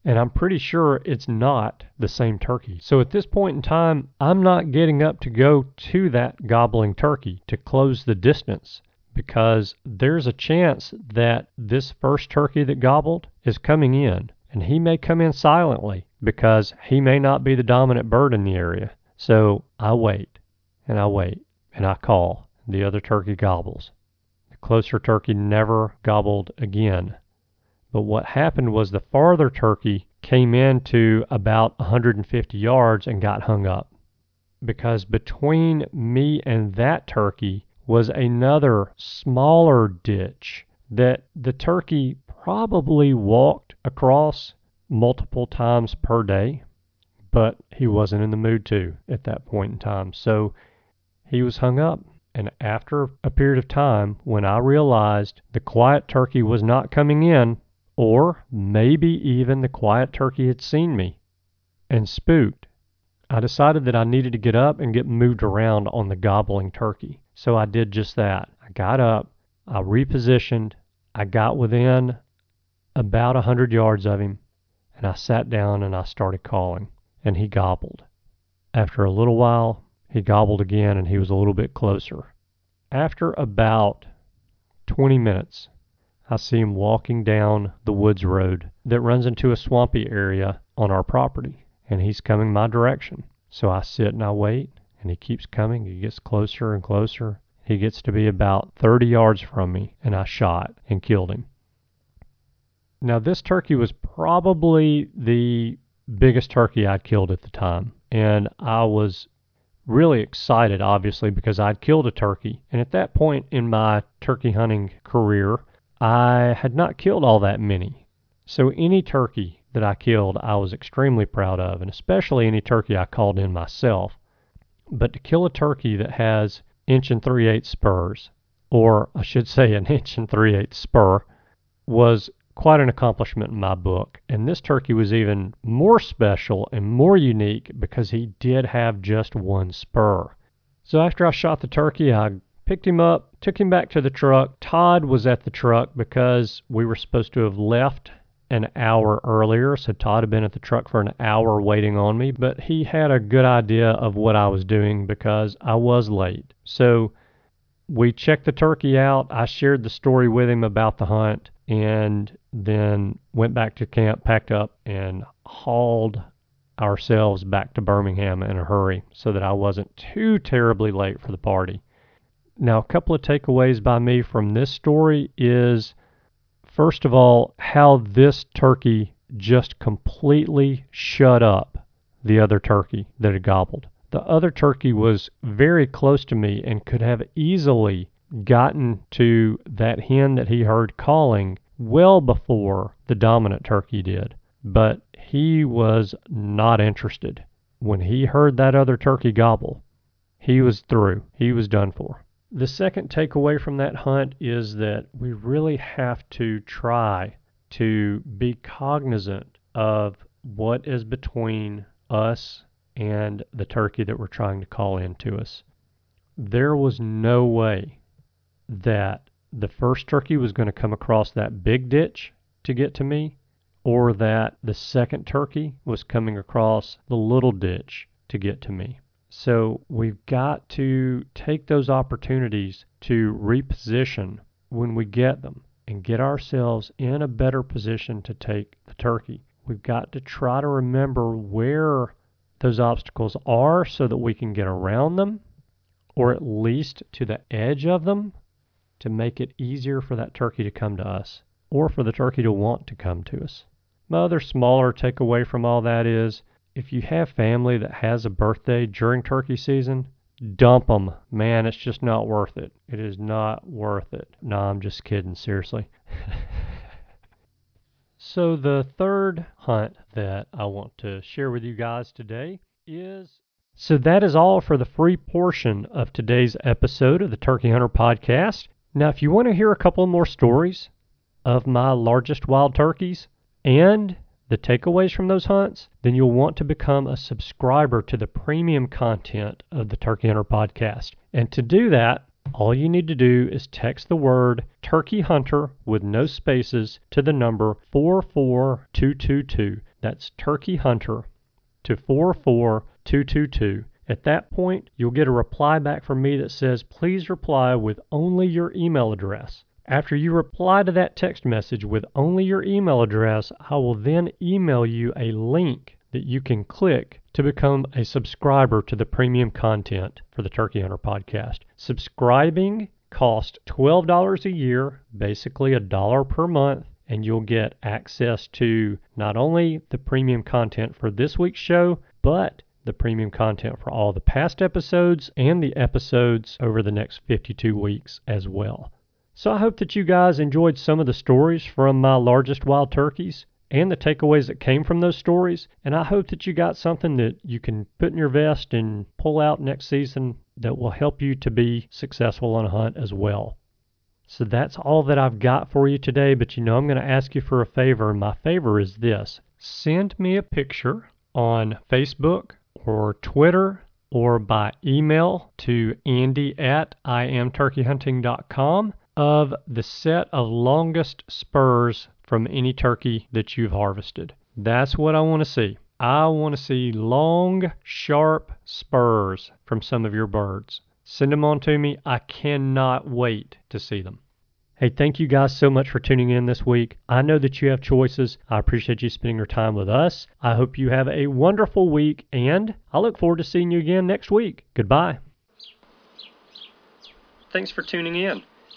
and 0.03 0.17
I'm 0.17 0.29
pretty 0.29 0.57
sure 0.57 1.01
it's 1.05 1.27
not 1.27 1.83
the 1.99 2.07
same 2.07 2.39
turkey. 2.39 2.79
So 2.81 2.99
at 2.99 3.11
this 3.11 3.25
point 3.25 3.55
in 3.55 3.61
time, 3.61 4.09
I'm 4.19 4.41
not 4.41 4.71
getting 4.71 5.03
up 5.03 5.19
to 5.21 5.29
go 5.29 5.65
to 5.77 6.09
that 6.09 6.47
gobbling 6.47 6.95
turkey 6.95 7.41
to 7.47 7.57
close 7.57 8.03
the 8.03 8.15
distance 8.15 8.81
because 9.13 9.75
there's 9.85 10.27
a 10.27 10.33
chance 10.33 10.93
that 11.13 11.49
this 11.57 11.91
first 12.01 12.29
turkey 12.29 12.63
that 12.63 12.79
gobbled 12.79 13.27
is 13.43 13.57
coming 13.57 13.93
in 13.93 14.31
and 14.51 14.63
he 14.63 14.79
may 14.79 14.97
come 14.97 15.21
in 15.21 15.33
silently 15.33 16.05
because 16.23 16.73
he 16.83 16.99
may 16.99 17.19
not 17.19 17.43
be 17.43 17.55
the 17.55 17.63
dominant 17.63 18.09
bird 18.09 18.33
in 18.33 18.43
the 18.43 18.55
area. 18.55 18.91
So 19.17 19.63
I 19.79 19.93
wait 19.93 20.39
and 20.87 20.99
I 20.99 21.07
wait 21.07 21.45
and 21.73 21.85
I 21.85 21.95
call. 21.95 22.49
The 22.67 22.83
other 22.83 23.01
turkey 23.01 23.35
gobbles. 23.35 23.91
The 24.49 24.57
closer 24.57 24.99
turkey 24.99 25.33
never 25.33 25.95
gobbled 26.03 26.51
again. 26.57 27.15
But 27.93 28.03
what 28.03 28.25
happened 28.25 28.71
was 28.71 28.89
the 28.89 29.01
farther 29.01 29.49
turkey 29.49 30.07
came 30.21 30.53
into 30.53 31.25
about 31.29 31.77
150 31.77 32.57
yards 32.57 33.05
and 33.05 33.21
got 33.21 33.43
hung 33.43 33.67
up. 33.67 33.91
Because 34.63 35.03
between 35.03 35.85
me 35.91 36.41
and 36.45 36.75
that 36.75 37.05
turkey 37.05 37.65
was 37.85 38.09
another 38.09 38.93
smaller 38.95 39.89
ditch 40.03 40.65
that 40.89 41.23
the 41.35 41.51
turkey 41.51 42.15
probably 42.27 43.13
walked 43.13 43.75
across 43.83 44.53
multiple 44.87 45.47
times 45.47 45.95
per 45.95 46.23
day, 46.23 46.63
but 47.31 47.57
he 47.75 47.87
wasn't 47.87 48.23
in 48.23 48.29
the 48.29 48.37
mood 48.37 48.65
to 48.65 48.95
at 49.09 49.25
that 49.25 49.45
point 49.45 49.73
in 49.73 49.79
time. 49.79 50.13
So 50.13 50.53
he 51.27 51.41
was 51.43 51.57
hung 51.57 51.79
up. 51.79 51.99
And 52.33 52.49
after 52.61 53.09
a 53.23 53.29
period 53.29 53.57
of 53.57 53.67
time, 53.67 54.17
when 54.23 54.45
I 54.45 54.59
realized 54.59 55.41
the 55.51 55.59
quiet 55.59 56.07
turkey 56.07 56.41
was 56.41 56.63
not 56.63 56.91
coming 56.91 57.23
in, 57.23 57.57
or 57.95 58.45
maybe 58.51 59.09
even 59.27 59.61
the 59.61 59.69
quiet 59.69 60.13
turkey 60.13 60.47
had 60.47 60.61
seen 60.61 60.95
me 60.95 61.19
and 61.89 62.07
spooked, 62.07 62.67
I 63.29 63.39
decided 63.39 63.85
that 63.85 63.95
I 63.95 64.03
needed 64.03 64.31
to 64.33 64.37
get 64.37 64.55
up 64.55 64.79
and 64.79 64.93
get 64.93 65.05
moved 65.05 65.43
around 65.43 65.87
on 65.87 66.09
the 66.09 66.15
gobbling 66.15 66.71
turkey. 66.71 67.21
So 67.33 67.57
I 67.57 67.65
did 67.65 67.91
just 67.91 68.15
that. 68.15 68.49
I 68.61 68.71
got 68.71 68.99
up, 68.99 69.31
I 69.67 69.81
repositioned, 69.81 70.73
I 71.15 71.25
got 71.25 71.57
within 71.57 72.17
about 72.95 73.35
a 73.35 73.41
hundred 73.41 73.71
yards 73.71 74.05
of 74.05 74.19
him, 74.19 74.39
and 74.95 75.05
I 75.05 75.13
sat 75.13 75.49
down 75.49 75.83
and 75.83 75.95
I 75.95 76.03
started 76.03 76.43
calling, 76.43 76.89
and 77.23 77.37
he 77.37 77.47
gobbled. 77.47 78.03
After 78.73 79.03
a 79.03 79.11
little 79.11 79.35
while, 79.35 79.83
he 80.09 80.21
gobbled 80.21 80.61
again 80.61 80.97
and 80.97 81.07
he 81.07 81.17
was 81.17 81.29
a 81.29 81.35
little 81.35 81.53
bit 81.53 81.73
closer. 81.73 82.33
After 82.91 83.33
about 83.33 84.05
20 84.87 85.17
minutes, 85.17 85.69
I 86.31 86.37
see 86.37 86.61
him 86.61 86.75
walking 86.75 87.25
down 87.25 87.73
the 87.83 87.91
woods 87.91 88.23
road 88.23 88.71
that 88.85 89.01
runs 89.01 89.25
into 89.25 89.51
a 89.51 89.57
swampy 89.57 90.09
area 90.09 90.61
on 90.77 90.89
our 90.89 91.03
property, 91.03 91.65
and 91.89 92.01
he's 92.01 92.21
coming 92.21 92.53
my 92.53 92.67
direction. 92.67 93.25
So 93.49 93.69
I 93.69 93.81
sit 93.81 94.13
and 94.13 94.23
I 94.23 94.31
wait, 94.31 94.69
and 95.01 95.09
he 95.09 95.17
keeps 95.17 95.45
coming. 95.45 95.83
He 95.83 95.99
gets 95.99 96.19
closer 96.19 96.73
and 96.73 96.81
closer. 96.81 97.41
He 97.65 97.77
gets 97.77 98.01
to 98.03 98.13
be 98.13 98.27
about 98.27 98.71
30 98.77 99.07
yards 99.07 99.41
from 99.41 99.73
me, 99.73 99.93
and 100.01 100.15
I 100.15 100.23
shot 100.23 100.73
and 100.87 101.03
killed 101.03 101.31
him. 101.31 101.47
Now, 103.01 103.19
this 103.19 103.41
turkey 103.41 103.75
was 103.75 103.91
probably 103.91 105.09
the 105.13 105.77
biggest 106.17 106.49
turkey 106.49 106.87
I'd 106.87 107.03
killed 107.03 107.31
at 107.31 107.41
the 107.41 107.49
time, 107.49 107.91
and 108.09 108.47
I 108.57 108.85
was 108.85 109.27
really 109.85 110.21
excited, 110.21 110.81
obviously, 110.81 111.29
because 111.29 111.59
I'd 111.59 111.81
killed 111.81 112.07
a 112.07 112.11
turkey. 112.11 112.61
And 112.71 112.79
at 112.79 112.91
that 112.91 113.13
point 113.13 113.47
in 113.51 113.69
my 113.69 114.03
turkey 114.21 114.51
hunting 114.51 114.91
career, 115.03 115.59
I 116.01 116.53
had 116.57 116.73
not 116.75 116.97
killed 116.97 117.23
all 117.23 117.39
that 117.41 117.59
many. 117.59 118.07
So 118.47 118.69
any 118.69 119.03
turkey 119.03 119.61
that 119.73 119.83
I 119.83 119.93
killed, 119.93 120.35
I 120.41 120.55
was 120.55 120.73
extremely 120.73 121.27
proud 121.27 121.59
of, 121.59 121.79
and 121.79 121.91
especially 121.91 122.47
any 122.47 122.59
turkey 122.59 122.97
I 122.97 123.05
called 123.05 123.37
in 123.37 123.53
myself. 123.53 124.17
But 124.89 125.13
to 125.13 125.19
kill 125.19 125.45
a 125.45 125.51
turkey 125.51 125.95
that 125.97 126.09
has 126.13 126.63
inch 126.87 127.11
and 127.11 127.21
three 127.21 127.47
eighths 127.47 127.69
spurs, 127.69 128.31
or 128.71 129.09
I 129.13 129.21
should 129.21 129.47
say 129.47 129.75
an 129.75 129.85
inch 129.97 130.17
and 130.17 130.27
three 130.27 130.55
eighths 130.55 130.79
spur, 130.79 131.23
was 131.85 132.31
quite 132.55 132.79
an 132.79 132.89
accomplishment 132.89 133.51
in 133.51 133.59
my 133.59 133.75
book. 133.75 134.19
And 134.27 134.47
this 134.47 134.59
turkey 134.59 134.93
was 134.93 135.13
even 135.13 135.53
more 135.61 135.99
special 135.99 136.67
and 136.71 136.91
more 136.91 137.15
unique 137.15 137.71
because 137.79 138.09
he 138.09 138.33
did 138.39 138.65
have 138.65 139.03
just 139.03 139.35
one 139.35 139.71
spur. 139.71 140.35
So 140.83 140.99
after 140.99 141.27
I 141.27 141.31
shot 141.31 141.59
the 141.59 141.67
turkey, 141.67 142.11
I 142.11 142.31
picked 142.71 142.87
him 142.87 143.01
up, 143.01 143.35
took 143.41 143.59
him 143.59 143.69
back 143.69 143.89
to 143.89 143.99
the 143.99 144.09
truck. 144.09 144.55
Todd 144.61 145.03
was 145.03 145.27
at 145.27 145.43
the 145.43 145.49
truck 145.49 145.89
because 145.93 146.61
we 146.69 146.85
were 146.85 146.95
supposed 146.95 147.33
to 147.33 147.41
have 147.41 147.57
left 147.57 148.11
an 148.49 148.65
hour 148.77 149.19
earlier. 149.25 149.75
So 149.75 149.91
Todd 149.91 150.23
had 150.23 150.29
been 150.29 150.45
at 150.45 150.53
the 150.53 150.59
truck 150.59 150.87
for 150.87 151.01
an 151.01 151.11
hour 151.19 151.61
waiting 151.61 151.97
on 151.97 152.17
me, 152.17 152.31
but 152.31 152.61
he 152.61 152.85
had 152.85 153.11
a 153.11 153.19
good 153.19 153.43
idea 153.43 153.89
of 153.89 154.15
what 154.15 154.37
I 154.37 154.47
was 154.47 154.63
doing 154.63 155.05
because 155.05 155.57
I 155.59 155.75
was 155.75 156.09
late. 156.09 156.53
So 156.63 157.11
we 157.89 158.13
checked 158.13 158.45
the 158.45 158.53
turkey 158.53 158.97
out. 158.97 159.27
I 159.29 159.47
shared 159.47 159.83
the 159.83 159.89
story 159.89 160.29
with 160.29 160.49
him 160.49 160.63
about 160.63 160.97
the 160.97 161.07
hunt 161.07 161.49
and 161.67 162.31
then 162.53 163.19
went 163.33 163.53
back 163.53 163.75
to 163.75 163.85
camp, 163.85 164.23
packed 164.23 164.51
up, 164.51 164.77
and 164.85 165.25
hauled 165.45 166.21
ourselves 166.79 167.43
back 167.43 167.73
to 167.73 167.81
Birmingham 167.81 168.41
in 168.41 168.57
a 168.57 168.63
hurry 168.63 169.03
so 169.11 169.33
that 169.33 169.43
I 169.43 169.51
wasn't 169.51 169.93
too 169.97 170.39
terribly 170.39 170.93
late 170.93 171.19
for 171.19 171.33
the 171.33 171.37
party. 171.37 171.81
Now, 172.59 172.79
a 172.79 172.83
couple 172.83 173.15
of 173.15 173.21
takeaways 173.21 173.81
by 173.81 173.99
me 173.99 174.21
from 174.21 174.49
this 174.49 174.69
story 174.69 175.31
is 175.37 175.95
first 176.65 177.05
of 177.05 177.13
all, 177.13 177.53
how 177.59 177.97
this 177.97 178.45
turkey 178.53 179.13
just 179.35 179.79
completely 179.79 180.85
shut 180.91 181.43
up 181.43 181.85
the 182.23 182.39
other 182.39 182.59
turkey 182.59 183.07
that 183.19 183.33
had 183.33 183.43
gobbled. 183.43 183.87
The 184.11 184.21
other 184.21 184.51
turkey 184.51 184.93
was 184.93 185.29
very 185.43 185.87
close 185.87 186.23
to 186.25 186.35
me 186.35 186.61
and 186.63 186.85
could 186.85 187.01
have 187.01 187.23
easily 187.35 188.09
gotten 188.43 189.03
to 189.11 189.59
that 189.65 189.99
hen 189.99 190.35
that 190.35 190.47
he 190.47 190.63
heard 190.63 190.97
calling 190.97 191.57
well 191.77 192.21
before 192.21 192.95
the 193.07 193.15
dominant 193.15 193.63
turkey 193.63 194.01
did. 194.01 194.35
But 194.63 195.01
he 195.17 195.65
was 195.65 196.13
not 196.29 196.79
interested. 196.79 197.43
When 197.79 198.01
he 198.01 198.25
heard 198.25 198.57
that 198.57 198.75
other 198.75 198.97
turkey 198.97 199.31
gobble, 199.31 199.81
he 200.37 200.61
was 200.61 200.81
through. 200.81 201.23
He 201.33 201.51
was 201.51 201.67
done 201.67 201.91
for. 201.91 202.23
The 202.53 202.67
second 202.67 203.09
takeaway 203.09 203.59
from 203.59 203.77
that 203.77 203.95
hunt 203.95 204.35
is 204.39 204.75
that 204.75 205.07
we 205.17 205.31
really 205.31 205.77
have 205.77 206.29
to 206.31 206.59
try 206.61 207.37
to 207.71 208.19
be 208.19 208.55
cognizant 208.55 209.57
of 209.73 210.17
what 210.41 210.85
is 210.85 211.05
between 211.05 211.85
us 212.09 212.65
and 212.97 213.43
the 213.53 213.65
turkey 213.65 214.03
that 214.03 214.19
we're 214.19 214.27
trying 214.27 214.59
to 214.59 214.65
call 214.65 214.97
in 214.97 215.15
to 215.15 215.37
us. 215.37 215.63
There 216.37 216.75
was 216.75 216.99
no 216.99 217.45
way 217.45 217.99
that 218.67 219.29
the 219.53 219.67
first 219.67 220.07
turkey 220.07 220.37
was 220.37 220.51
going 220.51 220.67
to 220.67 220.73
come 220.73 220.93
across 220.93 221.31
that 221.31 221.63
big 221.63 221.89
ditch 221.89 222.33
to 222.63 222.73
get 222.73 222.93
to 222.95 223.03
me, 223.03 223.37
or 223.83 224.13
that 224.13 224.57
the 224.63 224.73
second 224.73 225.25
turkey 225.25 225.75
was 225.85 226.03
coming 226.03 226.37
across 226.37 226.97
the 227.07 227.17
little 227.17 227.51
ditch 227.51 228.07
to 228.29 228.37
get 228.37 228.61
to 228.61 228.71
me. 228.71 228.99
So 229.33 229.79
we've 229.87 230.25
got 230.25 230.67
to 230.69 231.23
take 231.33 231.65
those 231.65 231.89
opportunities 231.89 232.83
to 233.01 233.33
reposition 233.33 234.39
when 234.67 234.93
we 234.93 235.05
get 235.05 235.41
them 235.41 235.63
and 235.87 236.03
get 236.03 236.19
ourselves 236.19 236.91
in 236.97 237.21
a 237.21 237.29
better 237.29 237.63
position 237.63 238.21
to 238.23 238.33
take 238.33 238.75
the 238.85 238.93
turkey. 238.95 239.45
We've 239.65 239.81
got 239.81 240.11
to 240.11 240.19
try 240.19 240.59
to 240.59 240.67
remember 240.67 241.37
where 241.37 242.13
those 242.59 242.77
obstacles 242.77 243.37
are 243.45 243.85
so 243.85 244.05
that 244.05 244.17
we 244.17 244.33
can 244.33 244.51
get 244.51 244.67
around 244.67 245.15
them 245.15 245.39
or 246.13 246.33
at 246.33 246.41
least 246.41 247.01
to 247.13 247.23
the 247.23 247.39
edge 247.49 247.85
of 247.85 248.03
them 248.03 248.33
to 248.99 249.09
make 249.09 249.39
it 249.39 249.53
easier 249.57 250.01
for 250.01 250.17
that 250.17 250.33
turkey 250.33 250.63
to 250.63 250.71
come 250.71 250.97
to 250.97 251.07
us 251.07 251.41
or 251.69 251.87
for 251.87 252.03
the 252.03 252.11
turkey 252.11 252.43
to 252.43 252.51
want 252.51 252.85
to 252.85 252.95
come 252.95 253.23
to 253.23 253.41
us. 253.41 253.63
My 254.09 254.25
other 254.25 254.41
smaller 254.41 254.91
takeaway 254.91 255.47
from 255.47 255.63
all 255.63 255.81
that 255.83 256.05
is 256.05 256.43
if 256.73 256.93
you 256.93 257.01
have 257.01 257.29
family 257.29 257.77
that 257.77 257.91
has 257.91 258.25
a 258.25 258.29
birthday 258.29 258.85
during 258.85 259.21
turkey 259.21 259.57
season, 259.57 260.07
dump 260.55 260.87
them. 260.87 261.11
Man, 261.29 261.65
it's 261.65 261.77
just 261.77 262.01
not 262.01 262.27
worth 262.27 262.57
it. 262.57 262.71
It 262.87 262.99
is 262.99 263.19
not 263.19 263.67
worth 263.67 264.13
it. 264.13 264.27
No, 264.41 264.57
I'm 264.57 264.79
just 264.79 265.03
kidding, 265.03 265.35
seriously. 265.35 265.87
so, 268.17 268.55
the 268.55 268.85
third 268.97 269.45
hunt 269.57 269.97
that 270.13 270.47
I 270.53 270.65
want 270.65 270.97
to 270.99 271.21
share 271.21 271.51
with 271.51 271.63
you 271.63 271.75
guys 271.75 272.11
today 272.11 272.59
is. 272.87 273.39
So, 273.75 273.97
that 273.97 274.23
is 274.23 274.35
all 274.35 274.61
for 274.61 274.77
the 274.77 274.85
free 274.85 275.17
portion 275.17 275.85
of 275.87 276.13
today's 276.13 276.55
episode 276.63 277.21
of 277.21 277.31
the 277.31 277.37
Turkey 277.37 277.71
Hunter 277.71 277.89
Podcast. 277.89 278.67
Now, 278.93 279.09
if 279.09 279.21
you 279.21 279.31
want 279.31 279.47
to 279.47 279.53
hear 279.53 279.71
a 279.71 279.77
couple 279.77 280.05
more 280.07 280.25
stories 280.25 280.89
of 281.43 281.67
my 281.67 281.91
largest 281.91 282.47
wild 282.47 282.75
turkeys 282.75 283.27
and 283.63 284.15
the 284.51 284.57
takeaways 284.57 285.15
from 285.15 285.29
those 285.29 285.45
hunts, 285.45 285.87
then 286.01 286.13
you'll 286.13 286.29
want 286.29 286.57
to 286.57 286.65
become 286.65 287.07
a 287.07 287.15
subscriber 287.15 288.01
to 288.01 288.17
the 288.17 288.27
premium 288.27 288.85
content 288.85 289.63
of 289.71 289.87
the 289.87 289.95
Turkey 289.95 290.27
Hunter 290.27 290.43
podcast. 290.43 291.11
And 291.31 291.49
to 291.53 291.61
do 291.61 291.89
that, 291.89 292.25
all 292.53 292.73
you 292.73 292.89
need 292.89 293.07
to 293.07 293.15
do 293.15 293.47
is 293.49 293.67
text 293.67 294.09
the 294.09 294.17
word 294.17 294.65
Turkey 294.81 295.21
Hunter 295.21 295.69
with 295.85 296.03
no 296.03 296.25
spaces 296.25 296.99
to 297.11 297.21
the 297.21 297.31
number 297.31 297.77
44222. 297.93 299.79
That's 300.01 300.31
Turkey 300.37 300.75
Hunter 300.75 301.23
to 301.83 301.95
44222. 301.95 303.85
At 304.09 304.23
that 304.23 304.51
point, 304.51 304.89
you'll 304.97 305.11
get 305.11 305.29
a 305.29 305.31
reply 305.31 305.79
back 305.79 306.03
from 306.03 306.21
me 306.21 306.35
that 306.35 306.51
says, 306.51 306.83
please 306.83 307.29
reply 307.29 307.73
with 307.75 308.01
only 308.11 308.47
your 308.47 308.73
email 308.75 309.13
address. 309.13 309.63
After 309.91 310.15
you 310.15 310.31
reply 310.31 310.83
to 310.83 310.91
that 310.93 311.17
text 311.17 311.43
message 311.43 311.83
with 311.83 312.05
only 312.15 312.45
your 312.45 312.63
email 312.63 313.01
address, 313.01 313.51
I 313.69 313.75
will 313.75 313.93
then 313.93 314.31
email 314.41 314.85
you 314.85 315.11
a 315.17 315.33
link 315.33 315.97
that 316.13 316.25
you 316.25 316.39
can 316.39 316.63
click 316.63 317.19
to 317.33 317.43
become 317.43 317.85
a 317.93 318.05
subscriber 318.05 318.81
to 318.83 318.95
the 318.95 319.05
premium 319.05 319.51
content 319.51 320.21
for 320.31 320.43
the 320.43 320.49
Turkey 320.49 320.79
Hunter 320.79 320.97
podcast. 320.97 321.63
Subscribing 321.75 322.87
costs 323.09 323.59
$12 323.65 324.45
a 324.45 324.49
year, 324.49 325.01
basically 325.17 325.73
a 325.73 325.79
dollar 325.81 326.23
per 326.23 326.47
month, 326.47 326.85
and 327.09 327.25
you'll 327.25 327.41
get 327.41 327.75
access 327.83 328.47
to 328.47 328.97
not 329.17 329.35
only 329.35 329.81
the 329.89 329.97
premium 329.97 330.41
content 330.41 330.95
for 330.95 331.11
this 331.11 331.37
week's 331.37 331.59
show, 331.59 331.99
but 332.21 332.61
the 332.85 332.93
premium 332.93 333.29
content 333.29 333.77
for 333.77 333.91
all 333.91 334.13
the 334.13 334.21
past 334.21 334.61
episodes 334.61 335.29
and 335.35 335.61
the 335.61 335.75
episodes 335.75 336.55
over 336.61 336.81
the 336.81 336.93
next 336.93 337.19
52 337.27 337.77
weeks 337.77 338.21
as 338.25 338.47
well. 338.47 338.89
So 339.41 339.51
I 339.51 339.57
hope 339.57 339.77
that 339.77 339.95
you 339.95 340.03
guys 340.03 340.39
enjoyed 340.39 340.77
some 340.77 340.99
of 340.99 341.07
the 341.07 341.15
stories 341.15 341.65
from 341.65 341.99
my 341.99 342.13
largest 342.13 342.63
wild 342.63 342.91
turkeys 342.91 343.47
and 343.71 343.91
the 343.91 343.97
takeaways 343.97 344.45
that 344.45 344.59
came 344.59 344.83
from 344.83 344.99
those 344.99 345.17
stories. 345.17 345.67
And 345.83 345.95
I 345.95 346.03
hope 346.03 346.27
that 346.27 346.45
you 346.45 346.53
got 346.53 346.77
something 346.77 347.17
that 347.17 347.37
you 347.43 347.59
can 347.59 347.87
put 347.97 348.11
in 348.11 348.19
your 348.19 348.29
vest 348.29 348.71
and 348.71 349.07
pull 349.17 349.39
out 349.39 349.59
next 349.59 349.87
season 349.87 350.35
that 350.57 350.77
will 350.77 350.91
help 350.91 351.23
you 351.23 351.33
to 351.33 351.49
be 351.49 351.87
successful 351.89 352.53
on 352.53 352.67
a 352.67 352.69
hunt 352.69 352.97
as 352.97 353.15
well. 353.15 353.57
So 354.27 354.43
that's 354.43 354.77
all 354.77 355.01
that 355.01 355.17
I've 355.17 355.39
got 355.39 355.71
for 355.71 355.87
you 355.87 355.97
today. 355.97 356.35
But 356.35 356.55
you 356.55 356.61
know, 356.61 356.77
I'm 356.77 356.85
going 356.85 357.01
to 357.01 357.03
ask 357.03 357.33
you 357.33 357.41
for 357.41 357.61
a 357.61 357.65
favor. 357.65 358.13
My 358.13 358.35
favor 358.43 358.79
is 358.79 358.97
this 358.97 359.41
send 359.57 360.13
me 360.19 360.37
a 360.37 360.43
picture 360.43 361.09
on 361.33 361.79
Facebook 361.89 362.51
or 362.75 363.15
Twitter 363.23 363.81
or 364.11 364.37
by 364.37 364.73
email 364.85 365.51
to 365.57 365.95
andy 366.05 366.53
at 366.59 366.93
iamturkeyhunting.com 367.05 368.93
of 369.17 369.53
the 369.67 369.83
set 369.83 370.27
of 370.31 370.47
longest 370.47 371.23
spurs 371.27 372.07
from 372.23 372.47
any 372.49 372.73
turkey 372.73 373.27
that 373.31 373.57
you've 373.57 373.71
harvested. 373.71 374.33
That's 374.55 374.97
what 374.97 375.15
I 375.15 375.21
want 375.21 375.41
to 375.41 375.49
see. 375.49 375.77
I 375.99 376.27
want 376.27 376.55
to 376.55 376.61
see 376.61 376.91
long, 376.91 377.71
sharp 377.83 378.51
spurs 378.65 379.51
from 379.65 379.81
some 379.81 380.05
of 380.05 380.13
your 380.13 380.27
birds. 380.27 380.81
Send 381.03 381.31
them 381.31 381.43
on 381.43 381.59
to 381.61 381.77
me. 381.77 381.97
I 382.05 382.19
cannot 382.19 383.07
wait 383.07 383.57
to 383.69 383.79
see 383.79 384.01
them. 384.01 384.19
Hey, 384.75 384.89
thank 384.89 385.19
you 385.19 385.27
guys 385.27 385.55
so 385.55 385.69
much 385.69 385.91
for 385.91 385.99
tuning 385.99 386.31
in 386.31 386.47
this 386.47 386.65
week. 386.65 386.97
I 387.07 387.21
know 387.21 387.37
that 387.37 387.61
you 387.61 387.69
have 387.69 387.81
choices. 387.81 388.39
I 388.49 388.57
appreciate 388.57 389.03
you 389.03 389.09
spending 389.09 389.37
your 389.37 389.45
time 389.45 389.75
with 389.75 389.87
us. 389.87 390.25
I 390.41 390.55
hope 390.55 390.77
you 390.77 390.89
have 390.89 391.07
a 391.07 391.27
wonderful 391.27 391.89
week, 391.89 392.25
and 392.33 392.73
I 392.91 392.97
look 392.97 393.19
forward 393.19 393.37
to 393.37 393.43
seeing 393.43 393.69
you 393.69 393.77
again 393.77 394.07
next 394.07 394.31
week. 394.31 394.65
Goodbye. 394.73 395.19
Thanks 397.51 397.69
for 397.69 397.83
tuning 397.83 398.15
in. 398.15 398.41